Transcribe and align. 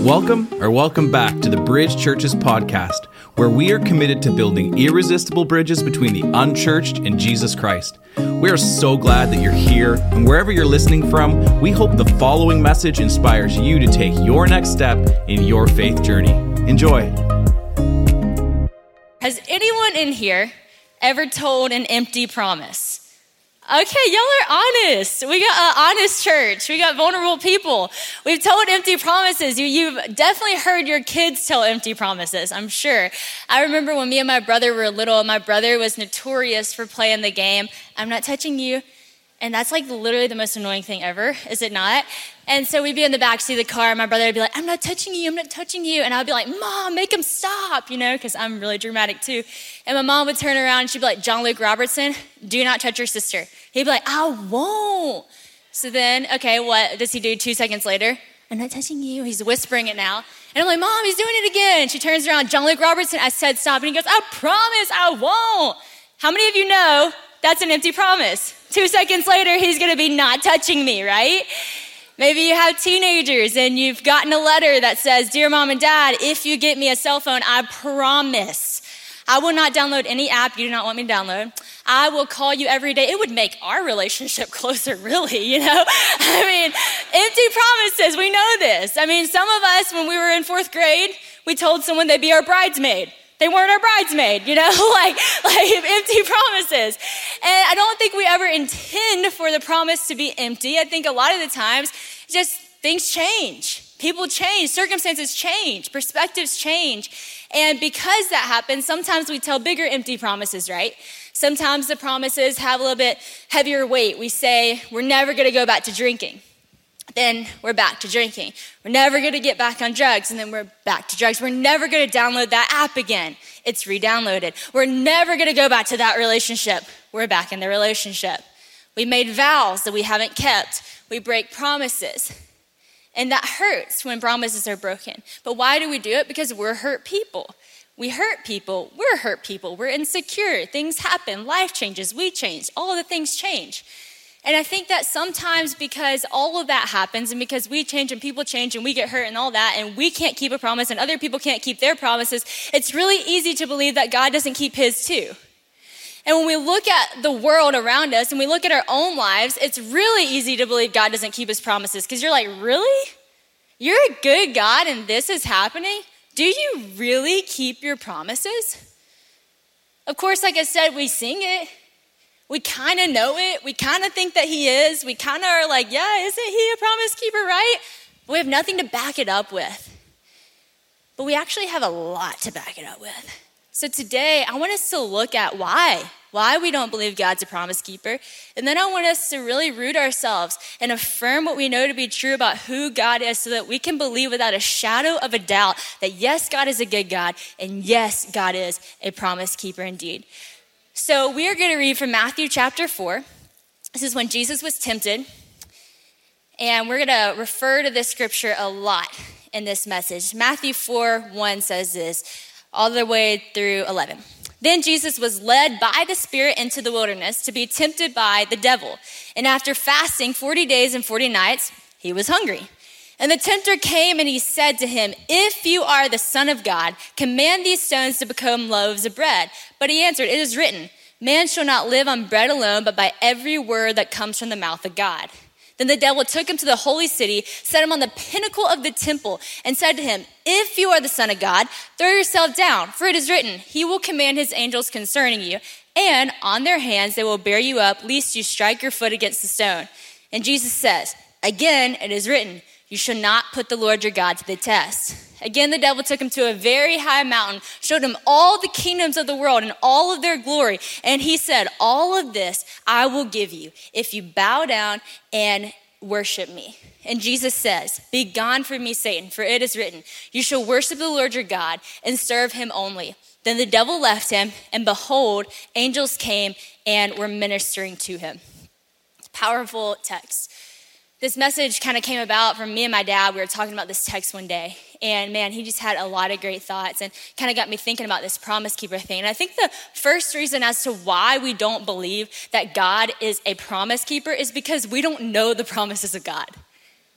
Welcome 0.00 0.48
or 0.62 0.70
welcome 0.70 1.10
back 1.10 1.40
to 1.40 1.50
the 1.50 1.58
Bridge 1.58 1.94
Churches 1.94 2.34
podcast, 2.34 3.04
where 3.34 3.50
we 3.50 3.70
are 3.70 3.78
committed 3.78 4.22
to 4.22 4.34
building 4.34 4.78
irresistible 4.78 5.44
bridges 5.44 5.82
between 5.82 6.14
the 6.14 6.22
unchurched 6.22 7.00
and 7.00 7.18
Jesus 7.18 7.54
Christ. 7.54 7.98
We 8.16 8.48
are 8.48 8.56
so 8.56 8.96
glad 8.96 9.30
that 9.30 9.42
you're 9.42 9.52
here, 9.52 9.96
and 10.12 10.26
wherever 10.26 10.50
you're 10.50 10.64
listening 10.64 11.10
from, 11.10 11.60
we 11.60 11.70
hope 11.70 11.98
the 11.98 12.06
following 12.18 12.62
message 12.62 12.98
inspires 12.98 13.58
you 13.58 13.78
to 13.78 13.86
take 13.88 14.14
your 14.24 14.46
next 14.46 14.70
step 14.70 14.96
in 15.28 15.42
your 15.42 15.66
faith 15.66 16.02
journey. 16.02 16.32
Enjoy. 16.66 17.02
Has 19.20 19.38
anyone 19.50 19.96
in 19.96 20.12
here 20.12 20.50
ever 21.02 21.26
told 21.26 21.72
an 21.72 21.84
empty 21.84 22.26
promise? 22.26 22.99
Okay, 23.72 24.00
y'all 24.06 24.18
are 24.18 24.58
honest. 24.88 25.24
We 25.28 25.38
got 25.38 25.56
an 25.56 25.74
honest 25.76 26.24
church. 26.24 26.68
We 26.68 26.76
got 26.76 26.96
vulnerable 26.96 27.38
people. 27.38 27.88
We've 28.26 28.42
told 28.42 28.68
empty 28.68 28.96
promises. 28.96 29.60
You, 29.60 29.66
you've 29.66 30.16
definitely 30.16 30.56
heard 30.56 30.88
your 30.88 31.04
kids 31.04 31.46
tell 31.46 31.62
empty 31.62 31.94
promises, 31.94 32.50
I'm 32.50 32.66
sure. 32.66 33.10
I 33.48 33.62
remember 33.62 33.94
when 33.94 34.08
me 34.08 34.18
and 34.18 34.26
my 34.26 34.40
brother 34.40 34.74
were 34.74 34.90
little, 34.90 35.22
my 35.22 35.38
brother 35.38 35.78
was 35.78 35.96
notorious 35.96 36.74
for 36.74 36.84
playing 36.84 37.20
the 37.20 37.30
game, 37.30 37.68
I'm 37.96 38.08
not 38.08 38.24
touching 38.24 38.58
you. 38.58 38.82
And 39.42 39.54
that's 39.54 39.72
like 39.72 39.88
literally 39.88 40.26
the 40.26 40.34
most 40.34 40.56
annoying 40.56 40.82
thing 40.82 41.02
ever, 41.02 41.34
is 41.48 41.62
it 41.62 41.72
not? 41.72 42.04
And 42.46 42.66
so 42.66 42.82
we'd 42.82 42.94
be 42.94 43.04
in 43.04 43.12
the 43.12 43.18
back 43.18 43.40
seat 43.40 43.54
of 43.54 43.66
the 43.66 43.72
car, 43.72 43.88
and 43.90 43.96
my 43.96 44.04
brother 44.04 44.26
would 44.26 44.34
be 44.34 44.40
like, 44.40 44.56
I'm 44.56 44.66
not 44.66 44.82
touching 44.82 45.14
you, 45.14 45.28
I'm 45.28 45.34
not 45.34 45.50
touching 45.50 45.84
you. 45.84 46.02
And 46.02 46.12
I'd 46.12 46.26
be 46.26 46.32
like, 46.32 46.46
Mom, 46.46 46.94
make 46.94 47.10
him 47.12 47.22
stop, 47.22 47.90
you 47.90 47.96
know, 47.96 48.14
because 48.16 48.36
I'm 48.36 48.60
really 48.60 48.76
dramatic 48.76 49.22
too. 49.22 49.42
And 49.86 49.96
my 49.96 50.02
mom 50.02 50.26
would 50.26 50.36
turn 50.36 50.58
around 50.58 50.80
and 50.80 50.90
she'd 50.90 50.98
be 50.98 51.06
like, 51.06 51.22
John 51.22 51.42
Luke 51.42 51.58
Robertson, 51.58 52.14
do 52.46 52.62
not 52.64 52.80
touch 52.80 52.98
your 52.98 53.06
sister. 53.06 53.46
He'd 53.72 53.84
be 53.84 53.90
like, 53.90 54.02
I 54.06 54.28
won't. 54.28 55.24
So 55.72 55.88
then, 55.88 56.26
okay, 56.34 56.60
what 56.60 56.98
does 56.98 57.12
he 57.12 57.20
do 57.20 57.34
two 57.34 57.54
seconds 57.54 57.86
later? 57.86 58.18
I'm 58.50 58.58
not 58.58 58.72
touching 58.72 59.02
you. 59.02 59.22
He's 59.22 59.42
whispering 59.42 59.86
it 59.86 59.96
now. 59.96 60.24
And 60.54 60.62
I'm 60.62 60.66
like, 60.66 60.80
Mom, 60.80 61.04
he's 61.04 61.16
doing 61.16 61.28
it 61.30 61.50
again. 61.50 61.88
She 61.88 62.00
turns 62.00 62.26
around, 62.26 62.50
John 62.50 62.66
Luke 62.66 62.80
Robertson, 62.80 63.20
I 63.22 63.28
said 63.28 63.56
stop. 63.56 63.80
And 63.80 63.88
he 63.88 63.94
goes, 63.94 64.04
I 64.06 64.20
promise 64.32 64.90
I 64.92 65.10
won't. 65.10 65.78
How 66.18 66.30
many 66.30 66.48
of 66.48 66.56
you 66.56 66.68
know 66.68 67.12
that's 67.42 67.62
an 67.62 67.70
empty 67.70 67.92
promise? 67.92 68.59
Two 68.70 68.86
seconds 68.86 69.26
later, 69.26 69.58
he's 69.58 69.80
gonna 69.80 69.96
be 69.96 70.08
not 70.08 70.42
touching 70.42 70.84
me, 70.84 71.02
right? 71.02 71.42
Maybe 72.18 72.42
you 72.42 72.54
have 72.54 72.80
teenagers 72.80 73.56
and 73.56 73.76
you've 73.76 74.04
gotten 74.04 74.32
a 74.32 74.38
letter 74.38 74.80
that 74.80 74.98
says, 74.98 75.30
Dear 75.30 75.50
mom 75.50 75.70
and 75.70 75.80
dad, 75.80 76.16
if 76.20 76.46
you 76.46 76.56
get 76.56 76.78
me 76.78 76.90
a 76.90 76.94
cell 76.94 77.18
phone, 77.18 77.40
I 77.44 77.62
promise 77.62 78.82
I 79.26 79.40
will 79.40 79.52
not 79.52 79.74
download 79.74 80.06
any 80.06 80.30
app 80.30 80.56
you 80.56 80.66
do 80.66 80.70
not 80.70 80.84
want 80.84 80.96
me 80.98 81.06
to 81.06 81.12
download. 81.12 81.52
I 81.84 82.10
will 82.10 82.26
call 82.26 82.54
you 82.54 82.68
every 82.68 82.94
day. 82.94 83.08
It 83.08 83.18
would 83.18 83.30
make 83.30 83.56
our 83.60 83.84
relationship 83.84 84.50
closer, 84.52 84.94
really, 84.96 85.38
you 85.38 85.58
know? 85.58 85.84
I 85.86 86.44
mean, 86.46 86.72
empty 87.12 87.42
promises, 87.52 88.16
we 88.16 88.30
know 88.30 88.54
this. 88.60 88.96
I 88.96 89.06
mean, 89.06 89.26
some 89.26 89.48
of 89.48 89.62
us, 89.62 89.92
when 89.92 90.08
we 90.08 90.16
were 90.16 90.30
in 90.30 90.44
fourth 90.44 90.70
grade, 90.70 91.10
we 91.46 91.56
told 91.56 91.82
someone 91.82 92.06
they'd 92.06 92.20
be 92.20 92.32
our 92.32 92.42
bridesmaid 92.42 93.12
they 93.40 93.48
weren't 93.48 93.70
our 93.70 93.80
bridesmaid, 93.80 94.46
you 94.46 94.54
know, 94.54 94.68
like, 94.92 95.16
like 95.44 95.70
empty 95.72 96.22
promises. 96.22 96.98
And 97.42 97.64
I 97.68 97.72
don't 97.74 97.98
think 97.98 98.14
we 98.14 98.26
ever 98.26 98.44
intend 98.44 99.32
for 99.32 99.50
the 99.50 99.60
promise 99.60 100.06
to 100.08 100.14
be 100.14 100.32
empty. 100.38 100.78
I 100.78 100.84
think 100.84 101.06
a 101.06 101.12
lot 101.12 101.34
of 101.34 101.40
the 101.40 101.48
times, 101.48 101.90
just 102.28 102.60
things 102.82 103.10
change. 103.10 103.96
People 103.98 104.26
change, 104.26 104.70
circumstances 104.70 105.34
change, 105.34 105.90
perspectives 105.90 106.56
change. 106.56 107.46
And 107.52 107.80
because 107.80 108.28
that 108.28 108.44
happens, 108.46 108.86
sometimes 108.86 109.28
we 109.28 109.38
tell 109.38 109.58
bigger 109.58 109.84
empty 109.84 110.16
promises, 110.16 110.70
right? 110.70 110.94
Sometimes 111.32 111.88
the 111.88 111.96
promises 111.96 112.58
have 112.58 112.80
a 112.80 112.82
little 112.82 112.96
bit 112.96 113.18
heavier 113.48 113.86
weight. 113.86 114.18
We 114.18 114.28
say, 114.28 114.82
we're 114.90 115.02
never 115.02 115.34
gonna 115.34 115.50
go 115.50 115.66
back 115.66 115.84
to 115.84 115.94
drinking 115.94 116.40
then 117.14 117.46
we're 117.62 117.72
back 117.72 118.00
to 118.00 118.10
drinking. 118.10 118.52
We're 118.84 118.90
never 118.90 119.20
gonna 119.20 119.40
get 119.40 119.58
back 119.58 119.82
on 119.82 119.92
drugs, 119.92 120.30
and 120.30 120.38
then 120.38 120.50
we're 120.50 120.70
back 120.84 121.08
to 121.08 121.16
drugs. 121.16 121.40
We're 121.40 121.50
never 121.50 121.88
gonna 121.88 122.06
download 122.06 122.50
that 122.50 122.68
app 122.72 122.96
again. 122.96 123.36
It's 123.64 123.86
re 123.86 124.00
downloaded. 124.00 124.54
We're 124.72 124.86
never 124.86 125.36
gonna 125.36 125.54
go 125.54 125.68
back 125.68 125.86
to 125.86 125.96
that 125.96 126.16
relationship. 126.16 126.84
We're 127.12 127.26
back 127.26 127.52
in 127.52 127.60
the 127.60 127.68
relationship. 127.68 128.40
We 128.96 129.04
made 129.04 129.30
vows 129.30 129.84
that 129.84 129.92
we 129.92 130.02
haven't 130.02 130.34
kept. 130.34 130.82
We 131.08 131.18
break 131.18 131.52
promises. 131.52 132.32
And 133.14 133.32
that 133.32 133.44
hurts 133.58 134.04
when 134.04 134.20
promises 134.20 134.68
are 134.68 134.76
broken. 134.76 135.22
But 135.42 135.56
why 135.56 135.78
do 135.78 135.90
we 135.90 135.98
do 135.98 136.10
it? 136.10 136.28
Because 136.28 136.54
we're 136.54 136.74
hurt 136.74 137.04
people. 137.04 137.54
We 137.96 138.10
hurt 138.10 138.44
people. 138.44 138.92
We're 138.96 139.18
hurt 139.18 139.44
people. 139.44 139.76
We're 139.76 139.88
insecure. 139.88 140.64
Things 140.64 141.00
happen. 141.00 141.44
Life 141.44 141.72
changes. 141.72 142.14
We 142.14 142.30
change. 142.30 142.70
All 142.76 142.96
the 142.96 143.02
things 143.02 143.36
change. 143.36 143.84
And 144.44 144.56
I 144.56 144.62
think 144.62 144.88
that 144.88 145.04
sometimes 145.04 145.74
because 145.74 146.24
all 146.30 146.60
of 146.60 146.66
that 146.68 146.88
happens 146.88 147.30
and 147.30 147.38
because 147.38 147.68
we 147.68 147.84
change 147.84 148.10
and 148.10 148.20
people 148.20 148.42
change 148.42 148.74
and 148.74 148.82
we 148.82 148.94
get 148.94 149.10
hurt 149.10 149.26
and 149.26 149.36
all 149.36 149.50
that 149.50 149.74
and 149.76 149.96
we 149.96 150.10
can't 150.10 150.36
keep 150.36 150.50
a 150.50 150.58
promise 150.58 150.90
and 150.90 150.98
other 150.98 151.18
people 151.18 151.38
can't 151.38 151.62
keep 151.62 151.78
their 151.78 151.94
promises, 151.94 152.44
it's 152.72 152.94
really 152.94 153.18
easy 153.26 153.54
to 153.54 153.66
believe 153.66 153.96
that 153.96 154.10
God 154.10 154.32
doesn't 154.32 154.54
keep 154.54 154.74
his 154.74 155.04
too. 155.04 155.32
And 156.24 156.38
when 156.38 156.46
we 156.46 156.56
look 156.56 156.88
at 156.88 157.22
the 157.22 157.32
world 157.32 157.74
around 157.74 158.14
us 158.14 158.30
and 158.30 158.38
we 158.38 158.46
look 158.46 158.64
at 158.64 158.72
our 158.72 158.84
own 158.88 159.16
lives, 159.16 159.58
it's 159.60 159.78
really 159.78 160.24
easy 160.24 160.56
to 160.56 160.66
believe 160.66 160.92
God 160.92 161.12
doesn't 161.12 161.32
keep 161.32 161.48
his 161.48 161.60
promises 161.60 162.06
because 162.06 162.22
you're 162.22 162.30
like, 162.30 162.48
really? 162.60 163.10
You're 163.78 163.98
a 164.10 164.16
good 164.22 164.54
God 164.54 164.86
and 164.86 165.06
this 165.06 165.28
is 165.28 165.44
happening? 165.44 166.00
Do 166.34 166.44
you 166.44 166.82
really 166.96 167.42
keep 167.42 167.82
your 167.82 167.96
promises? 167.96 168.94
Of 170.06 170.16
course, 170.16 170.42
like 170.42 170.56
I 170.56 170.64
said, 170.64 170.94
we 170.94 171.08
sing 171.08 171.38
it 171.40 171.68
we 172.50 172.58
kind 172.58 172.98
of 172.98 173.08
know 173.10 173.36
it. 173.38 173.62
We 173.64 173.72
kind 173.72 174.04
of 174.04 174.12
think 174.12 174.34
that 174.34 174.46
he 174.46 174.68
is. 174.68 175.04
We 175.04 175.14
kind 175.14 175.42
of 175.42 175.48
are 175.48 175.68
like, 175.68 175.90
yeah, 175.90 176.18
isn't 176.18 176.44
he 176.44 176.72
a 176.74 176.76
promise 176.76 177.14
keeper, 177.14 177.38
right? 177.38 177.76
We 178.26 178.38
have 178.38 178.46
nothing 178.48 178.76
to 178.78 178.84
back 178.84 179.20
it 179.20 179.28
up 179.28 179.52
with. 179.52 179.86
But 181.16 181.24
we 181.24 181.34
actually 181.34 181.66
have 181.66 181.84
a 181.84 181.88
lot 181.88 182.40
to 182.40 182.52
back 182.52 182.76
it 182.76 182.84
up 182.84 183.00
with. 183.00 183.40
So 183.70 183.86
today, 183.86 184.44
I 184.48 184.58
want 184.58 184.72
us 184.72 184.90
to 184.90 185.00
look 185.00 185.34
at 185.34 185.58
why. 185.58 186.10
Why 186.32 186.58
we 186.58 186.70
don't 186.70 186.90
believe 186.90 187.16
God's 187.16 187.42
a 187.42 187.46
promise 187.46 187.82
keeper. 187.82 188.18
And 188.56 188.66
then 188.66 188.78
I 188.78 188.86
want 188.86 189.06
us 189.06 189.30
to 189.30 189.38
really 189.38 189.70
root 189.70 189.96
ourselves 189.96 190.58
and 190.80 190.90
affirm 190.90 191.44
what 191.44 191.56
we 191.56 191.68
know 191.68 191.86
to 191.86 191.94
be 191.94 192.08
true 192.08 192.34
about 192.34 192.58
who 192.58 192.90
God 192.90 193.22
is 193.22 193.38
so 193.38 193.50
that 193.50 193.68
we 193.68 193.78
can 193.78 193.96
believe 193.96 194.30
without 194.30 194.54
a 194.54 194.60
shadow 194.60 195.18
of 195.22 195.34
a 195.34 195.38
doubt 195.38 195.76
that 196.00 196.14
yes, 196.14 196.48
God 196.48 196.68
is 196.68 196.80
a 196.80 196.86
good 196.86 197.08
God, 197.08 197.36
and 197.58 197.84
yes, 197.84 198.30
God 198.30 198.54
is 198.54 198.80
a 199.02 199.12
promise 199.12 199.56
keeper 199.56 199.82
indeed. 199.82 200.24
So 201.02 201.30
we 201.30 201.48
are 201.48 201.54
going 201.54 201.70
to 201.70 201.78
read 201.78 201.96
from 201.96 202.10
Matthew 202.10 202.46
chapter 202.46 202.86
4. 202.86 203.24
This 203.94 204.02
is 204.02 204.14
when 204.14 204.28
Jesus 204.28 204.62
was 204.62 204.78
tempted. 204.78 205.24
And 206.58 206.90
we're 206.90 207.04
going 207.04 207.08
to 207.08 207.40
refer 207.40 207.82
to 207.82 207.88
this 207.88 208.08
scripture 208.08 208.54
a 208.58 208.68
lot 208.68 209.08
in 209.50 209.64
this 209.64 209.86
message. 209.86 210.34
Matthew 210.34 210.74
4 210.74 211.30
1 211.32 211.60
says 211.62 211.94
this, 211.94 212.22
all 212.70 212.90
the 212.90 213.06
way 213.06 213.42
through 213.54 213.86
11. 213.88 214.18
Then 214.60 214.82
Jesus 214.82 215.18
was 215.18 215.40
led 215.40 215.80
by 215.80 216.04
the 216.06 216.14
Spirit 216.14 216.58
into 216.58 216.82
the 216.82 216.92
wilderness 216.92 217.42
to 217.44 217.50
be 217.50 217.66
tempted 217.66 218.14
by 218.14 218.44
the 218.50 218.56
devil. 218.56 218.98
And 219.34 219.46
after 219.46 219.74
fasting 219.74 220.34
40 220.34 220.66
days 220.66 220.94
and 220.94 221.02
40 221.02 221.30
nights, 221.30 221.72
he 221.98 222.12
was 222.12 222.28
hungry. 222.28 222.68
And 223.20 223.30
the 223.30 223.36
tempter 223.36 223.76
came 223.76 224.18
and 224.18 224.26
he 224.26 224.38
said 224.38 224.78
to 224.78 224.86
him, 224.86 225.12
If 225.28 225.66
you 225.66 225.82
are 225.82 226.08
the 226.08 226.18
Son 226.18 226.48
of 226.48 226.64
God, 226.64 226.96
command 227.16 227.66
these 227.66 227.82
stones 227.82 228.18
to 228.18 228.26
become 228.26 228.70
loaves 228.70 229.04
of 229.04 229.14
bread. 229.14 229.50
But 229.78 229.90
he 229.90 230.02
answered, 230.02 230.24
It 230.28 230.38
is 230.38 230.56
written, 230.56 230.88
Man 231.20 231.46
shall 231.46 231.66
not 231.66 231.88
live 231.88 232.08
on 232.08 232.28
bread 232.28 232.48
alone, 232.48 232.82
but 232.82 232.96
by 232.96 233.12
every 233.20 233.58
word 233.58 233.96
that 233.96 234.10
comes 234.10 234.38
from 234.38 234.48
the 234.48 234.56
mouth 234.56 234.86
of 234.86 234.94
God. 234.94 235.28
Then 235.76 235.86
the 235.86 235.98
devil 235.98 236.24
took 236.24 236.48
him 236.48 236.56
to 236.56 236.64
the 236.64 236.76
holy 236.76 237.06
city, 237.06 237.42
set 237.46 237.82
him 237.82 237.92
on 237.92 238.00
the 238.00 238.12
pinnacle 238.16 238.66
of 238.66 238.82
the 238.82 238.90
temple, 238.90 239.40
and 239.66 239.76
said 239.76 239.96
to 239.98 240.02
him, 240.02 240.24
If 240.46 240.78
you 240.78 240.88
are 240.88 241.00
the 241.00 241.08
Son 241.08 241.28
of 241.28 241.40
God, 241.40 241.68
throw 241.98 242.08
yourself 242.08 242.56
down, 242.56 242.88
for 242.88 243.06
it 243.06 243.14
is 243.16 243.28
written, 243.28 243.58
He 243.58 243.84
will 243.84 243.98
command 243.98 244.38
His 244.38 244.52
angels 244.54 244.88
concerning 244.88 245.42
you, 245.42 245.58
and 245.94 246.32
on 246.42 246.64
their 246.64 246.78
hands 246.78 247.16
they 247.16 247.24
will 247.24 247.38
bear 247.38 247.58
you 247.58 247.80
up, 247.80 248.02
lest 248.02 248.34
you 248.34 248.42
strike 248.42 248.80
your 248.80 248.90
foot 248.90 249.12
against 249.12 249.42
the 249.42 249.48
stone. 249.48 249.88
And 250.32 250.42
Jesus 250.42 250.72
says, 250.72 251.14
Again, 251.42 251.96
it 252.00 252.10
is 252.10 252.28
written, 252.28 252.62
you 252.90 252.98
shall 252.98 253.16
not 253.16 253.46
put 253.52 253.68
the 253.68 253.76
Lord 253.76 254.04
your 254.04 254.10
God 254.10 254.36
to 254.38 254.46
the 254.46 254.56
test. 254.56 255.16
Again, 255.42 255.70
the 255.70 255.78
devil 255.78 256.02
took 256.02 256.20
him 256.20 256.28
to 256.30 256.50
a 256.50 256.54
very 256.54 256.98
high 256.98 257.22
mountain, 257.22 257.62
showed 257.80 258.02
him 258.02 258.16
all 258.26 258.60
the 258.60 258.68
kingdoms 258.68 259.16
of 259.16 259.26
the 259.26 259.36
world 259.36 259.62
and 259.62 259.72
all 259.82 260.12
of 260.12 260.20
their 260.20 260.36
glory. 260.36 260.80
And 261.02 261.22
he 261.22 261.36
said, 261.36 261.68
All 261.78 262.14
of 262.18 262.34
this 262.34 262.64
I 262.86 263.06
will 263.06 263.24
give 263.24 263.52
you 263.52 263.70
if 263.94 264.12
you 264.12 264.22
bow 264.22 264.66
down 264.66 265.00
and 265.32 265.72
worship 266.02 266.50
me. 266.50 266.76
And 267.04 267.20
Jesus 267.20 267.54
says, 267.54 268.00
Be 268.12 268.24
gone 268.24 268.64
from 268.64 268.84
me, 268.84 268.92
Satan, 268.92 269.30
for 269.30 269.42
it 269.42 269.62
is 269.62 269.76
written, 269.76 270.02
You 270.32 270.42
shall 270.42 270.64
worship 270.64 270.98
the 270.98 271.08
Lord 271.08 271.34
your 271.34 271.44
God 271.44 271.80
and 272.04 272.18
serve 272.18 272.52
him 272.52 272.70
only. 272.74 273.14
Then 273.44 273.56
the 273.56 273.64
devil 273.64 273.98
left 273.98 274.28
him, 274.28 274.52
and 274.70 274.84
behold, 274.84 275.46
angels 275.74 276.18
came 276.18 276.54
and 276.84 277.14
were 277.14 277.28
ministering 277.28 277.96
to 277.98 278.18
him. 278.18 278.40
Powerful 279.32 279.96
text 280.02 280.52
this 281.20 281.36
message 281.36 281.80
kind 281.80 281.98
of 281.98 282.02
came 282.02 282.20
about 282.20 282.56
from 282.56 282.72
me 282.72 282.84
and 282.84 282.90
my 282.90 283.02
dad. 283.02 283.34
We 283.34 283.40
were 283.40 283.46
talking 283.46 283.74
about 283.74 283.88
this 283.88 284.06
text 284.06 284.32
one 284.32 284.46
day, 284.46 284.76
and 285.02 285.32
man, 285.32 285.52
he 285.52 285.62
just 285.62 285.78
had 285.78 285.98
a 285.98 286.06
lot 286.06 286.30
of 286.30 286.40
great 286.40 286.62
thoughts 286.62 287.02
and 287.02 287.12
kind 287.36 287.50
of 287.50 287.56
got 287.56 287.68
me 287.68 287.76
thinking 287.76 288.06
about 288.06 288.22
this 288.22 288.38
promise 288.38 288.74
keeper 288.74 288.98
thing. 288.98 289.18
And 289.18 289.28
I 289.28 289.34
think 289.34 289.54
the 289.56 289.70
first 289.92 290.34
reason 290.34 290.62
as 290.62 290.82
to 290.84 290.92
why 290.92 291.36
we 291.36 291.52
don't 291.52 291.84
believe 291.84 292.30
that 292.52 292.74
God 292.74 293.12
is 293.20 293.42
a 293.44 293.54
promise 293.54 294.04
keeper 294.04 294.30
is 294.30 294.50
because 294.50 294.88
we 294.88 295.02
don't 295.02 295.24
know 295.24 295.52
the 295.52 295.64
promises 295.64 296.14
of 296.14 296.24
God. 296.24 296.48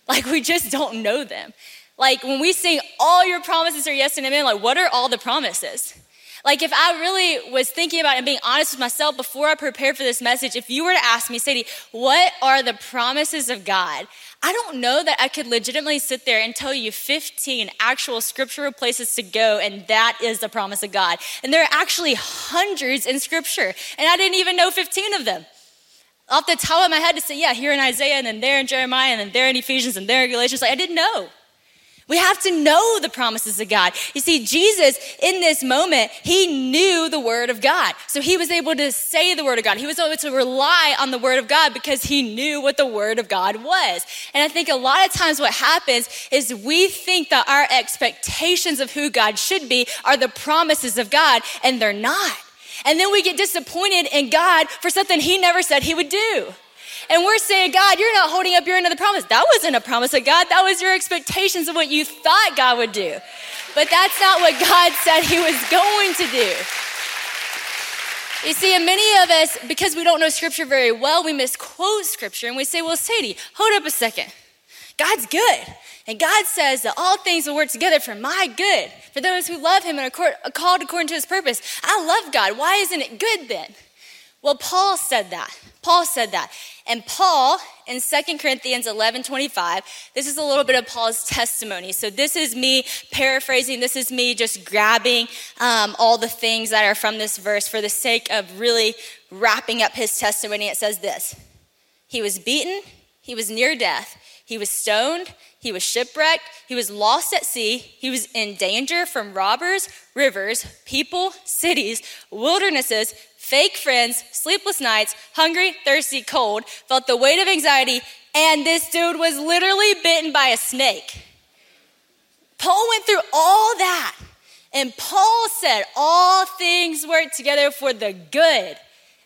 Like, 0.05 0.25
we 0.25 0.41
just 0.41 0.69
don't 0.69 1.01
know 1.01 1.23
them. 1.23 1.53
Like 1.97 2.23
when 2.23 2.41
we 2.41 2.51
sing, 2.51 2.81
all 2.99 3.25
your 3.25 3.41
promises 3.41 3.87
are 3.87 3.93
yes 3.93 4.17
and 4.17 4.25
amen, 4.25 4.43
like 4.43 4.61
what 4.61 4.77
are 4.77 4.89
all 4.91 5.07
the 5.07 5.17
promises? 5.17 5.97
Like, 6.45 6.61
if 6.61 6.73
I 6.73 6.99
really 6.99 7.51
was 7.51 7.69
thinking 7.69 8.01
about 8.01 8.17
and 8.17 8.25
being 8.25 8.39
honest 8.43 8.73
with 8.73 8.79
myself 8.79 9.15
before 9.15 9.47
I 9.47 9.55
prepared 9.55 9.95
for 9.95 10.03
this 10.03 10.21
message, 10.21 10.57
if 10.57 10.69
you 10.69 10.83
were 10.83 10.91
to 10.91 11.05
ask 11.05 11.29
me, 11.29 11.39
Sadie, 11.39 11.65
what 11.91 12.33
are 12.41 12.61
the 12.61 12.73
promises 12.73 13.49
of 13.49 13.63
God? 13.63 14.07
I 14.41 14.51
don't 14.51 14.81
know 14.81 15.05
that 15.05 15.21
I 15.21 15.29
could 15.29 15.47
legitimately 15.47 15.99
sit 15.99 16.25
there 16.25 16.41
and 16.41 16.53
tell 16.53 16.73
you 16.73 16.91
15 16.91 17.69
actual 17.79 18.19
scriptural 18.19 18.73
places 18.73 19.15
to 19.15 19.23
go, 19.23 19.57
and 19.57 19.87
that 19.87 20.17
is 20.21 20.41
the 20.41 20.49
promise 20.49 20.83
of 20.83 20.91
God. 20.91 21.19
And 21.45 21.53
there 21.53 21.63
are 21.63 21.69
actually 21.71 22.15
hundreds 22.15 23.05
in 23.05 23.21
scripture, 23.21 23.73
and 23.97 24.09
I 24.09 24.17
didn't 24.17 24.37
even 24.37 24.57
know 24.57 24.69
15 24.69 25.13
of 25.13 25.23
them. 25.23 25.45
Off 26.27 26.45
the 26.45 26.57
top 26.57 26.83
of 26.83 26.91
my 26.91 26.97
head 26.97 27.15
to 27.15 27.21
say, 27.21 27.39
yeah, 27.39 27.53
here 27.53 27.71
in 27.71 27.79
Isaiah, 27.79 28.15
and 28.15 28.27
then 28.27 28.41
there 28.41 28.59
in 28.59 28.67
Jeremiah, 28.67 29.11
and 29.11 29.21
then 29.21 29.31
there 29.31 29.49
in 29.49 29.55
Ephesians, 29.55 29.95
and 29.95 30.09
there 30.09 30.25
in 30.25 30.31
Galatians, 30.31 30.61
like 30.61 30.71
I 30.71 30.75
didn't 30.75 30.95
know. 30.95 31.29
We 32.09 32.17
have 32.17 32.39
to 32.41 32.51
know 32.51 32.99
the 33.01 33.09
promises 33.09 33.59
of 33.61 33.69
God. 33.69 33.93
You 34.13 34.19
see, 34.19 34.45
Jesus, 34.45 34.97
in 35.21 35.39
this 35.39 35.63
moment, 35.63 36.11
he 36.11 36.69
knew 36.69 37.07
the 37.09 37.19
word 37.19 37.49
of 37.49 37.61
God. 37.61 37.93
So 38.07 38.21
he 38.21 38.35
was 38.35 38.51
able 38.51 38.75
to 38.75 38.91
say 38.91 39.33
the 39.35 39.45
word 39.45 39.57
of 39.57 39.63
God. 39.63 39.77
He 39.77 39.87
was 39.87 39.99
able 39.99 40.17
to 40.17 40.31
rely 40.31 40.95
on 40.99 41.11
the 41.11 41.17
word 41.17 41.39
of 41.39 41.47
God 41.47 41.73
because 41.73 42.03
he 42.03 42.21
knew 42.21 42.61
what 42.61 42.75
the 42.75 42.85
word 42.85 43.19
of 43.19 43.29
God 43.29 43.63
was. 43.63 44.05
And 44.33 44.43
I 44.43 44.49
think 44.49 44.67
a 44.67 44.75
lot 44.75 45.05
of 45.05 45.13
times 45.13 45.39
what 45.39 45.53
happens 45.53 46.09
is 46.31 46.53
we 46.53 46.87
think 46.87 47.29
that 47.29 47.47
our 47.47 47.67
expectations 47.71 48.81
of 48.81 48.91
who 48.91 49.09
God 49.09 49.39
should 49.39 49.69
be 49.69 49.87
are 50.03 50.17
the 50.17 50.29
promises 50.29 50.97
of 50.97 51.09
God, 51.09 51.41
and 51.63 51.81
they're 51.81 51.93
not. 51.93 52.37
And 52.85 52.99
then 52.99 53.11
we 53.11 53.21
get 53.21 53.37
disappointed 53.37 54.07
in 54.11 54.29
God 54.29 54.67
for 54.69 54.89
something 54.89 55.21
he 55.21 55.37
never 55.37 55.61
said 55.61 55.83
he 55.83 55.93
would 55.93 56.09
do. 56.09 56.53
And 57.09 57.23
we're 57.23 57.37
saying, 57.37 57.71
God, 57.71 57.99
you're 57.99 58.13
not 58.13 58.29
holding 58.29 58.55
up 58.55 58.65
your 58.65 58.77
end 58.77 58.85
of 58.85 58.91
the 58.91 58.97
promise. 58.97 59.25
That 59.25 59.45
wasn't 59.53 59.75
a 59.75 59.81
promise 59.81 60.13
of 60.13 60.25
God. 60.25 60.47
That 60.49 60.63
was 60.63 60.81
your 60.81 60.93
expectations 60.93 61.67
of 61.67 61.75
what 61.75 61.89
you 61.89 62.05
thought 62.05 62.53
God 62.55 62.77
would 62.77 62.91
do. 62.91 63.17
But 63.75 63.89
that's 63.89 64.19
not 64.19 64.41
what 64.41 64.59
God 64.59 64.91
said 65.03 65.21
He 65.21 65.39
was 65.39 65.59
going 65.69 66.13
to 66.15 66.27
do. 66.31 66.53
You 68.45 68.53
see, 68.53 68.75
and 68.75 68.85
many 68.85 69.23
of 69.23 69.29
us, 69.29 69.57
because 69.67 69.95
we 69.95 70.03
don't 70.03 70.19
know 70.19 70.27
Scripture 70.29 70.65
very 70.65 70.91
well, 70.91 71.23
we 71.23 71.31
misquote 71.31 72.05
Scripture 72.05 72.47
and 72.47 72.57
we 72.57 72.65
say, 72.65 72.81
well, 72.81 72.97
Sadie, 72.97 73.37
hold 73.55 73.73
up 73.73 73.87
a 73.87 73.91
second. 73.91 74.33
God's 74.97 75.25
good. 75.25 75.59
And 76.05 76.19
God 76.19 76.45
says 76.45 76.81
that 76.81 76.93
all 76.97 77.17
things 77.17 77.47
will 77.47 77.55
work 77.55 77.69
together 77.69 77.99
for 77.99 78.15
my 78.15 78.49
good, 78.57 78.91
for 79.13 79.21
those 79.21 79.47
who 79.47 79.57
love 79.57 79.83
Him 79.83 79.97
and 79.97 80.11
are 80.13 80.51
called 80.51 80.81
according 80.81 81.07
to 81.07 81.13
His 81.13 81.25
purpose. 81.25 81.61
I 81.83 82.05
love 82.05 82.33
God. 82.33 82.57
Why 82.57 82.75
isn't 82.75 83.01
it 83.01 83.19
good 83.19 83.47
then? 83.47 83.73
Well, 84.41 84.55
Paul 84.55 84.97
said 84.97 85.29
that. 85.29 85.57
Paul 85.83 86.05
said 86.05 86.31
that. 86.31 86.51
And 86.87 87.05
Paul 87.05 87.59
in 87.87 88.01
2 88.01 88.37
Corinthians 88.37 88.87
11 88.87 89.23
25, 89.23 89.83
this 90.15 90.27
is 90.27 90.37
a 90.37 90.41
little 90.41 90.63
bit 90.63 90.75
of 90.75 90.87
Paul's 90.87 91.25
testimony. 91.25 91.91
So 91.91 92.09
this 92.09 92.35
is 92.35 92.55
me 92.55 92.85
paraphrasing, 93.11 93.79
this 93.79 93.95
is 93.95 94.11
me 94.11 94.33
just 94.33 94.65
grabbing 94.65 95.27
um, 95.59 95.95
all 95.99 96.17
the 96.17 96.27
things 96.27 96.71
that 96.71 96.85
are 96.85 96.95
from 96.95 97.17
this 97.17 97.37
verse 97.37 97.67
for 97.67 97.81
the 97.81 97.89
sake 97.89 98.27
of 98.31 98.59
really 98.59 98.95
wrapping 99.29 99.81
up 99.81 99.91
his 99.91 100.17
testimony. 100.17 100.67
It 100.67 100.77
says 100.77 100.99
this. 100.99 101.35
He 102.07 102.21
was 102.21 102.39
beaten, 102.39 102.81
he 103.21 103.35
was 103.35 103.49
near 103.49 103.75
death, 103.75 104.17
he 104.45 104.57
was 104.57 104.69
stoned, 104.69 105.33
he 105.59 105.71
was 105.71 105.81
shipwrecked, 105.81 106.43
he 106.67 106.75
was 106.75 106.91
lost 106.91 107.33
at 107.33 107.45
sea, 107.45 107.77
he 107.77 108.09
was 108.09 108.27
in 108.33 108.55
danger 108.55 109.05
from 109.05 109.33
robbers, 109.33 109.87
rivers, 110.13 110.65
people, 110.85 111.31
cities, 111.45 112.01
wildernesses, 112.29 113.15
fake 113.43 113.75
friends, 113.75 114.23
sleepless 114.31 114.79
nights, 114.79 115.15
hungry, 115.33 115.75
thirsty, 115.83 116.21
cold, 116.21 116.63
felt 116.87 117.05
the 117.07 117.17
weight 117.17 117.41
of 117.41 117.47
anxiety, 117.47 117.99
and 118.33 118.65
this 118.65 118.89
dude 118.89 119.19
was 119.19 119.37
literally 119.37 119.93
bitten 120.01 120.31
by 120.31 120.47
a 120.47 120.57
snake. 120.57 121.21
Paul 122.57 122.87
went 122.89 123.03
through 123.03 123.21
all 123.33 123.77
that, 123.77 124.15
and 124.73 124.95
Paul 124.95 125.49
said, 125.59 125.83
All 125.97 126.45
things 126.45 127.05
work 127.05 127.33
together 127.35 127.69
for 127.69 127.91
the 127.91 128.13
good 128.13 128.77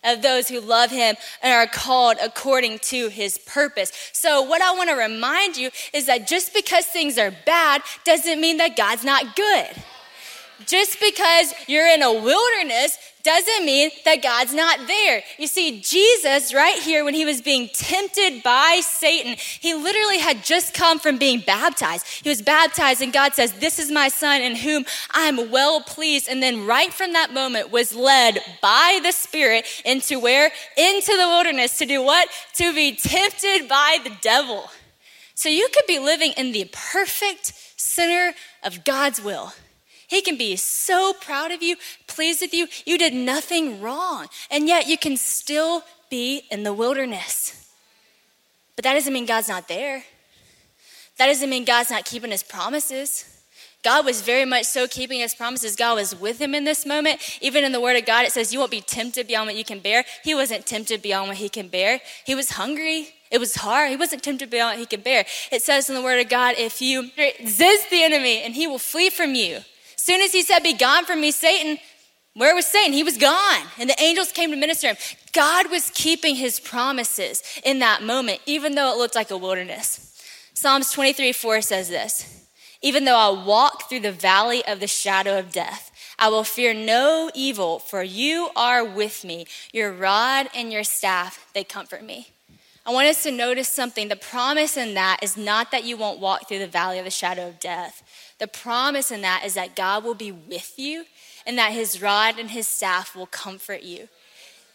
of 0.04 0.24
those 0.24 0.48
who 0.48 0.62
love 0.62 0.90
him 0.90 1.16
and 1.44 1.54
are 1.54 1.68
called 1.68 2.18
according 2.22 2.80
to 2.80 3.10
his 3.10 3.38
purpose. 3.38 3.92
So, 4.14 4.42
what 4.42 4.64
I 4.64 4.74
want 4.74 4.90
to 4.90 4.96
remind 4.96 5.58
you 5.58 5.70
is 5.94 6.08
that 6.08 6.26
just 6.26 6.56
because 6.56 6.86
things 6.88 7.20
are 7.20 7.32
bad 7.46 7.84
doesn't 8.04 8.42
mean 8.42 8.58
that 8.58 8.76
God's 8.76 9.04
not 9.04 9.36
good. 9.36 9.70
Just 10.66 11.00
because 11.00 11.54
you're 11.68 11.88
in 11.88 12.02
a 12.02 12.12
wilderness 12.12 12.98
doesn't 13.24 13.66
mean 13.66 13.92
that 14.06 14.24
God's 14.24 14.54
not 14.54 14.88
there. 14.88 15.22
You 15.38 15.48
see, 15.48 15.82
Jesus, 15.82 16.54
right 16.54 16.82
here, 16.82 17.04
when 17.04 17.14
he 17.14 17.26
was 17.26 17.42
being 17.42 17.70
tempted 17.74 18.42
by 18.42 18.82
Satan, 18.84 19.36
he 19.60 19.74
literally 19.74 20.18
had 20.18 20.44
just 20.44 20.74
come 20.74 20.98
from 20.98 21.18
being 21.18 21.42
baptized. 21.42 22.08
He 22.24 22.30
was 22.30 22.42
baptized, 22.42 23.02
and 23.02 23.12
God 23.12 23.34
says, 23.34 23.52
This 23.54 23.80
is 23.80 23.92
my 23.92 24.08
son 24.08 24.42
in 24.42 24.56
whom 24.56 24.86
I'm 25.12 25.52
well 25.52 25.82
pleased. 25.82 26.30
And 26.30 26.42
then, 26.42 26.66
right 26.66 26.94
from 26.94 27.14
that 27.14 27.34
moment, 27.34 27.70
was 27.70 27.94
led 27.94 28.40
by 28.62 29.00
the 29.04 29.12
Spirit 29.12 29.66
into 29.84 30.20
where? 30.20 30.52
Into 30.78 31.12
the 31.12 31.28
wilderness 31.28 31.78
to 31.80 31.86
do 31.86 32.02
what? 32.02 32.30
To 32.56 32.74
be 32.74 32.96
tempted 32.96 33.68
by 33.68 34.00
the 34.04 34.12
devil. 34.22 34.70
So 35.36 35.50
you 35.50 35.68
could 35.74 35.86
be 35.86 36.00
living 36.00 36.32
in 36.38 36.52
the 36.52 36.70
perfect 36.72 37.54
center 37.76 38.34
of 38.64 38.84
God's 38.86 39.22
will 39.22 39.54
he 40.08 40.22
can 40.22 40.38
be 40.38 40.56
so 40.56 41.14
proud 41.14 41.52
of 41.52 41.62
you, 41.62 41.76
pleased 42.08 42.42
with 42.42 42.54
you. 42.54 42.68
You 42.86 42.98
did 42.98 43.14
nothing 43.14 43.82
wrong, 43.82 44.28
and 44.50 44.68
yet 44.68 44.88
you 44.88 44.98
can 44.98 45.18
still 45.18 45.84
be 46.10 46.44
in 46.50 46.64
the 46.64 46.74
wilderness. 46.74 47.70
But 48.76 48.84
that 48.84 48.94
doesn't 48.94 49.14
mean 49.14 49.26
God's 49.26 49.50
not 49.50 49.68
there. 49.68 50.04
That 51.18 51.28
doesn't 51.28 51.50
mean 51.50 51.66
God's 51.66 51.90
not 51.90 52.06
keeping 52.06 52.32
his 52.32 52.44
promises. 52.44 53.38
God 53.84 54.06
was 54.06 54.22
very 54.22 54.46
much 54.46 54.66
so 54.66 54.88
keeping 54.88 55.20
his 55.20 55.36
promises. 55.36 55.76
God 55.76 55.96
was 55.96 56.16
with 56.20 56.40
him 56.40 56.56
in 56.56 56.64
this 56.64 56.86
moment. 56.86 57.20
Even 57.42 57.64
in 57.64 57.72
the 57.72 57.82
word 57.82 57.98
of 57.98 58.06
God, 58.06 58.26
it 58.26 58.32
says, 58.32 58.54
You 58.54 58.60
won't 58.60 58.72
be 58.72 58.82
tempted 58.82 59.28
beyond 59.28 59.48
what 59.48 59.56
you 59.56 59.64
can 59.64 59.80
bear. 59.80 60.04
He 60.24 60.36
wasn't 60.36 60.66
tempted 60.66 61.02
beyond 61.02 61.30
what 61.30 61.38
he 61.38 61.50
can 61.50 61.68
bear. 61.68 62.00
He 62.26 62.36
was 62.36 62.52
hungry. 62.52 63.10
It 63.32 63.40
was 63.40 63.56
hard. 63.56 63.90
He 63.90 63.96
wasn't 63.96 64.24
tempted 64.24 64.50
beyond 64.50 64.74
what 64.74 64.80
he 64.80 64.86
could 64.86 65.04
bear. 65.04 65.26
It 65.52 65.62
says 65.62 65.90
in 65.90 65.96
the 65.96 66.02
word 66.02 66.20
of 66.20 66.30
God, 66.30 66.56
If 66.58 66.82
you 66.82 67.10
resist 67.18 67.90
the 67.90 68.04
enemy 68.04 68.42
and 68.42 68.56
he 68.56 68.68
will 68.68 68.80
flee 68.80 69.10
from 69.10 69.36
you, 69.36 69.60
soon 70.08 70.22
as 70.22 70.32
he 70.32 70.42
said, 70.42 70.64
Be 70.64 70.74
gone 70.74 71.06
from 71.06 71.20
me, 71.20 71.32
Satan, 71.32 71.78
where 72.34 72.56
was 72.56 72.66
Satan? 72.66 72.94
He 72.94 73.04
was 73.04 73.18
gone. 73.18 73.62
And 73.78 73.90
the 73.90 74.02
angels 74.02 74.32
came 74.32 74.52
to 74.52 74.56
minister 74.56 74.88
him. 74.88 74.98
God 75.34 75.70
was 75.70 75.92
keeping 75.94 76.36
his 76.36 76.60
promises 76.62 77.44
in 77.64 77.80
that 77.80 78.02
moment, 78.02 78.40
even 78.46 78.76
though 78.76 78.92
it 78.94 78.98
looked 78.98 79.16
like 79.16 79.32
a 79.32 79.38
wilderness. 79.38 80.04
Psalms 80.54 80.92
23 80.92 81.34
4 81.34 81.62
says 81.62 81.90
this 81.90 82.48
Even 82.82 83.04
though 83.04 83.18
I 83.18 83.46
walk 83.46 83.90
through 83.90 84.00
the 84.00 84.12
valley 84.12 84.66
of 84.66 84.80
the 84.80 84.88
shadow 84.88 85.38
of 85.38 85.52
death, 85.52 85.92
I 86.18 86.30
will 86.30 86.46
fear 86.46 86.74
no 86.74 87.30
evil, 87.36 87.80
for 87.80 88.02
you 88.02 88.50
are 88.56 88.86
with 88.86 89.26
me. 89.26 89.46
Your 89.74 89.92
rod 89.92 90.48
and 90.56 90.72
your 90.72 90.86
staff, 90.86 91.50
they 91.54 91.64
comfort 91.64 92.04
me. 92.04 92.30
I 92.88 92.92
want 92.92 93.10
us 93.10 93.24
to 93.24 93.32
notice 93.32 93.68
something. 93.68 94.08
The 94.08 94.16
promise 94.16 94.78
in 94.78 94.94
that 94.94 95.20
is 95.22 95.36
not 95.36 95.72
that 95.72 95.84
you 95.84 95.98
won't 95.98 96.22
walk 96.22 96.48
through 96.48 96.60
the 96.60 96.68
valley 96.68 96.98
of 96.98 97.04
the 97.04 97.12
shadow 97.12 97.50
of 97.50 97.60
death. 97.60 98.02
The 98.40 98.48
promise 98.48 99.12
in 99.12 99.22
that 99.22 99.44
is 99.46 99.56
that 99.56 99.76
God 99.76 100.04
will 100.04 100.16
be 100.16 100.32
with 100.32 100.78
you 100.78 101.06
and 101.46 101.58
that 101.58 101.72
his 101.72 102.02
rod 102.02 102.38
and 102.38 102.52
his 102.52 102.68
staff 102.68 103.16
will 103.16 103.26
comfort 103.26 103.84
you. 103.84 104.10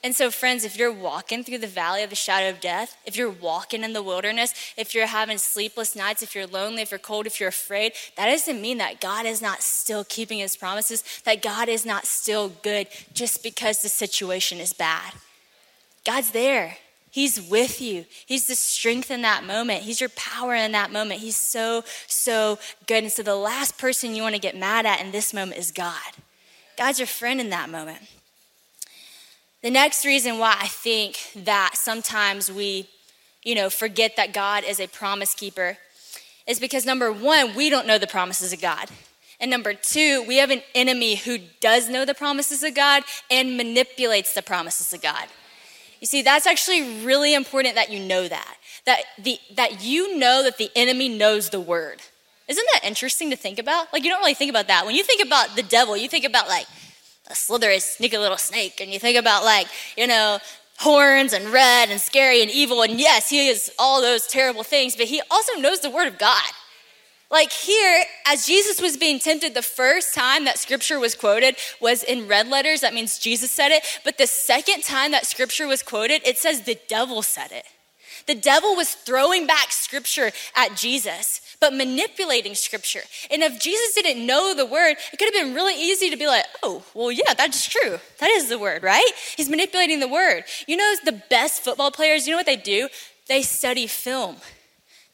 And 0.04 0.16
so, 0.16 0.32
friends, 0.32 0.64
if 0.64 0.76
you're 0.76 0.92
walking 0.92 1.44
through 1.44 1.58
the 1.58 1.68
valley 1.68 2.02
of 2.02 2.10
the 2.10 2.16
shadow 2.16 2.50
of 2.50 2.60
death, 2.60 2.96
if 3.06 3.16
you're 3.16 3.30
walking 3.30 3.84
in 3.84 3.92
the 3.92 4.02
wilderness, 4.02 4.52
if 4.76 4.96
you're 4.96 5.06
having 5.06 5.38
sleepless 5.38 5.94
nights, 5.94 6.24
if 6.24 6.34
you're 6.34 6.46
lonely, 6.46 6.82
if 6.82 6.90
you're 6.90 6.98
cold, 6.98 7.24
if 7.26 7.38
you're 7.38 7.50
afraid, 7.50 7.92
that 8.16 8.26
doesn't 8.26 8.60
mean 8.60 8.78
that 8.78 9.00
God 9.00 9.26
is 9.26 9.40
not 9.40 9.62
still 9.62 10.02
keeping 10.02 10.40
his 10.40 10.56
promises, 10.56 11.04
that 11.24 11.40
God 11.40 11.68
is 11.68 11.86
not 11.86 12.04
still 12.04 12.48
good 12.48 12.88
just 13.14 13.44
because 13.44 13.80
the 13.80 13.88
situation 13.88 14.58
is 14.58 14.72
bad. 14.72 15.12
God's 16.04 16.32
there. 16.32 16.78
He's 17.12 17.38
with 17.42 17.82
you. 17.82 18.06
He's 18.24 18.46
the 18.46 18.54
strength 18.54 19.10
in 19.10 19.20
that 19.20 19.44
moment. 19.44 19.82
He's 19.82 20.00
your 20.00 20.08
power 20.16 20.54
in 20.54 20.72
that 20.72 20.90
moment. 20.90 21.20
He's 21.20 21.36
so, 21.36 21.84
so 22.06 22.58
good. 22.86 23.02
And 23.02 23.12
so 23.12 23.22
the 23.22 23.36
last 23.36 23.76
person 23.76 24.14
you 24.14 24.22
want 24.22 24.34
to 24.34 24.40
get 24.40 24.56
mad 24.56 24.86
at 24.86 25.02
in 25.02 25.12
this 25.12 25.34
moment 25.34 25.58
is 25.58 25.70
God. 25.70 26.00
God's 26.78 26.98
your 26.98 27.06
friend 27.06 27.38
in 27.38 27.50
that 27.50 27.68
moment. 27.68 27.98
The 29.60 29.70
next 29.70 30.06
reason 30.06 30.38
why 30.38 30.56
I 30.58 30.68
think 30.68 31.18
that 31.36 31.72
sometimes 31.74 32.50
we, 32.50 32.88
you 33.42 33.54
know, 33.54 33.68
forget 33.68 34.16
that 34.16 34.32
God 34.32 34.64
is 34.64 34.80
a 34.80 34.86
promise 34.86 35.34
keeper 35.34 35.76
is 36.46 36.58
because 36.58 36.86
number 36.86 37.12
one, 37.12 37.54
we 37.54 37.68
don't 37.68 37.86
know 37.86 37.98
the 37.98 38.06
promises 38.06 38.54
of 38.54 38.62
God. 38.62 38.88
And 39.38 39.50
number 39.50 39.74
two, 39.74 40.24
we 40.26 40.38
have 40.38 40.48
an 40.48 40.62
enemy 40.74 41.16
who 41.16 41.36
does 41.60 41.90
know 41.90 42.06
the 42.06 42.14
promises 42.14 42.62
of 42.62 42.74
God 42.74 43.02
and 43.30 43.58
manipulates 43.58 44.32
the 44.32 44.40
promises 44.40 44.94
of 44.94 45.02
God. 45.02 45.26
You 46.02 46.06
see, 46.06 46.22
that's 46.22 46.48
actually 46.48 47.04
really 47.04 47.32
important 47.32 47.76
that 47.76 47.88
you 47.88 48.00
know 48.00 48.26
that. 48.26 48.56
That, 48.86 49.04
the, 49.20 49.38
that 49.54 49.84
you 49.84 50.18
know 50.18 50.42
that 50.42 50.58
the 50.58 50.68
enemy 50.74 51.08
knows 51.08 51.50
the 51.50 51.60
word. 51.60 52.02
Isn't 52.48 52.66
that 52.74 52.84
interesting 52.84 53.30
to 53.30 53.36
think 53.36 53.60
about? 53.60 53.92
Like, 53.92 54.02
you 54.02 54.10
don't 54.10 54.18
really 54.18 54.34
think 54.34 54.50
about 54.50 54.66
that. 54.66 54.84
When 54.84 54.96
you 54.96 55.04
think 55.04 55.24
about 55.24 55.54
the 55.54 55.62
devil, 55.62 55.96
you 55.96 56.08
think 56.08 56.24
about 56.24 56.48
like 56.48 56.66
a 57.30 57.36
slithery, 57.36 57.78
sneaky 57.78 58.18
little 58.18 58.36
snake, 58.36 58.80
and 58.80 58.92
you 58.92 58.98
think 58.98 59.16
about 59.16 59.44
like, 59.44 59.68
you 59.96 60.08
know, 60.08 60.40
horns 60.78 61.32
and 61.32 61.52
red 61.52 61.88
and 61.88 62.00
scary 62.00 62.42
and 62.42 62.50
evil. 62.50 62.82
And 62.82 62.98
yes, 62.98 63.30
he 63.30 63.46
is 63.46 63.70
all 63.78 64.02
those 64.02 64.26
terrible 64.26 64.64
things, 64.64 64.96
but 64.96 65.06
he 65.06 65.22
also 65.30 65.56
knows 65.60 65.82
the 65.82 65.90
word 65.90 66.08
of 66.08 66.18
God. 66.18 66.50
Like 67.32 67.50
here, 67.50 68.04
as 68.26 68.46
Jesus 68.46 68.80
was 68.80 68.98
being 68.98 69.18
tempted, 69.18 69.54
the 69.54 69.62
first 69.62 70.14
time 70.14 70.44
that 70.44 70.58
scripture 70.58 71.00
was 71.00 71.14
quoted 71.14 71.56
was 71.80 72.02
in 72.02 72.28
red 72.28 72.46
letters. 72.46 72.82
That 72.82 72.92
means 72.92 73.18
Jesus 73.18 73.50
said 73.50 73.72
it. 73.72 73.82
But 74.04 74.18
the 74.18 74.26
second 74.26 74.84
time 74.84 75.12
that 75.12 75.24
scripture 75.24 75.66
was 75.66 75.82
quoted, 75.82 76.20
it 76.26 76.36
says 76.36 76.60
the 76.60 76.78
devil 76.88 77.22
said 77.22 77.50
it. 77.50 77.64
The 78.26 78.34
devil 78.34 78.76
was 78.76 78.90
throwing 78.92 79.46
back 79.46 79.72
scripture 79.72 80.30
at 80.54 80.76
Jesus, 80.76 81.40
but 81.58 81.72
manipulating 81.72 82.54
scripture. 82.54 83.00
And 83.30 83.42
if 83.42 83.58
Jesus 83.58 83.94
didn't 83.94 84.24
know 84.24 84.54
the 84.54 84.66
word, 84.66 84.96
it 85.12 85.18
could 85.18 85.34
have 85.34 85.42
been 85.42 85.54
really 85.54 85.74
easy 85.74 86.10
to 86.10 86.16
be 86.16 86.26
like, 86.26 86.44
oh, 86.62 86.84
well, 86.94 87.10
yeah, 87.10 87.34
that's 87.34 87.66
true. 87.66 87.98
That 88.20 88.30
is 88.30 88.48
the 88.48 88.58
word, 88.58 88.82
right? 88.82 89.10
He's 89.36 89.48
manipulating 89.48 90.00
the 90.00 90.06
word. 90.06 90.44
You 90.68 90.76
know, 90.76 90.94
the 91.04 91.20
best 91.30 91.62
football 91.62 91.90
players, 91.90 92.26
you 92.26 92.32
know 92.32 92.36
what 92.36 92.46
they 92.46 92.56
do? 92.56 92.88
They 93.26 93.42
study 93.42 93.86
film. 93.86 94.36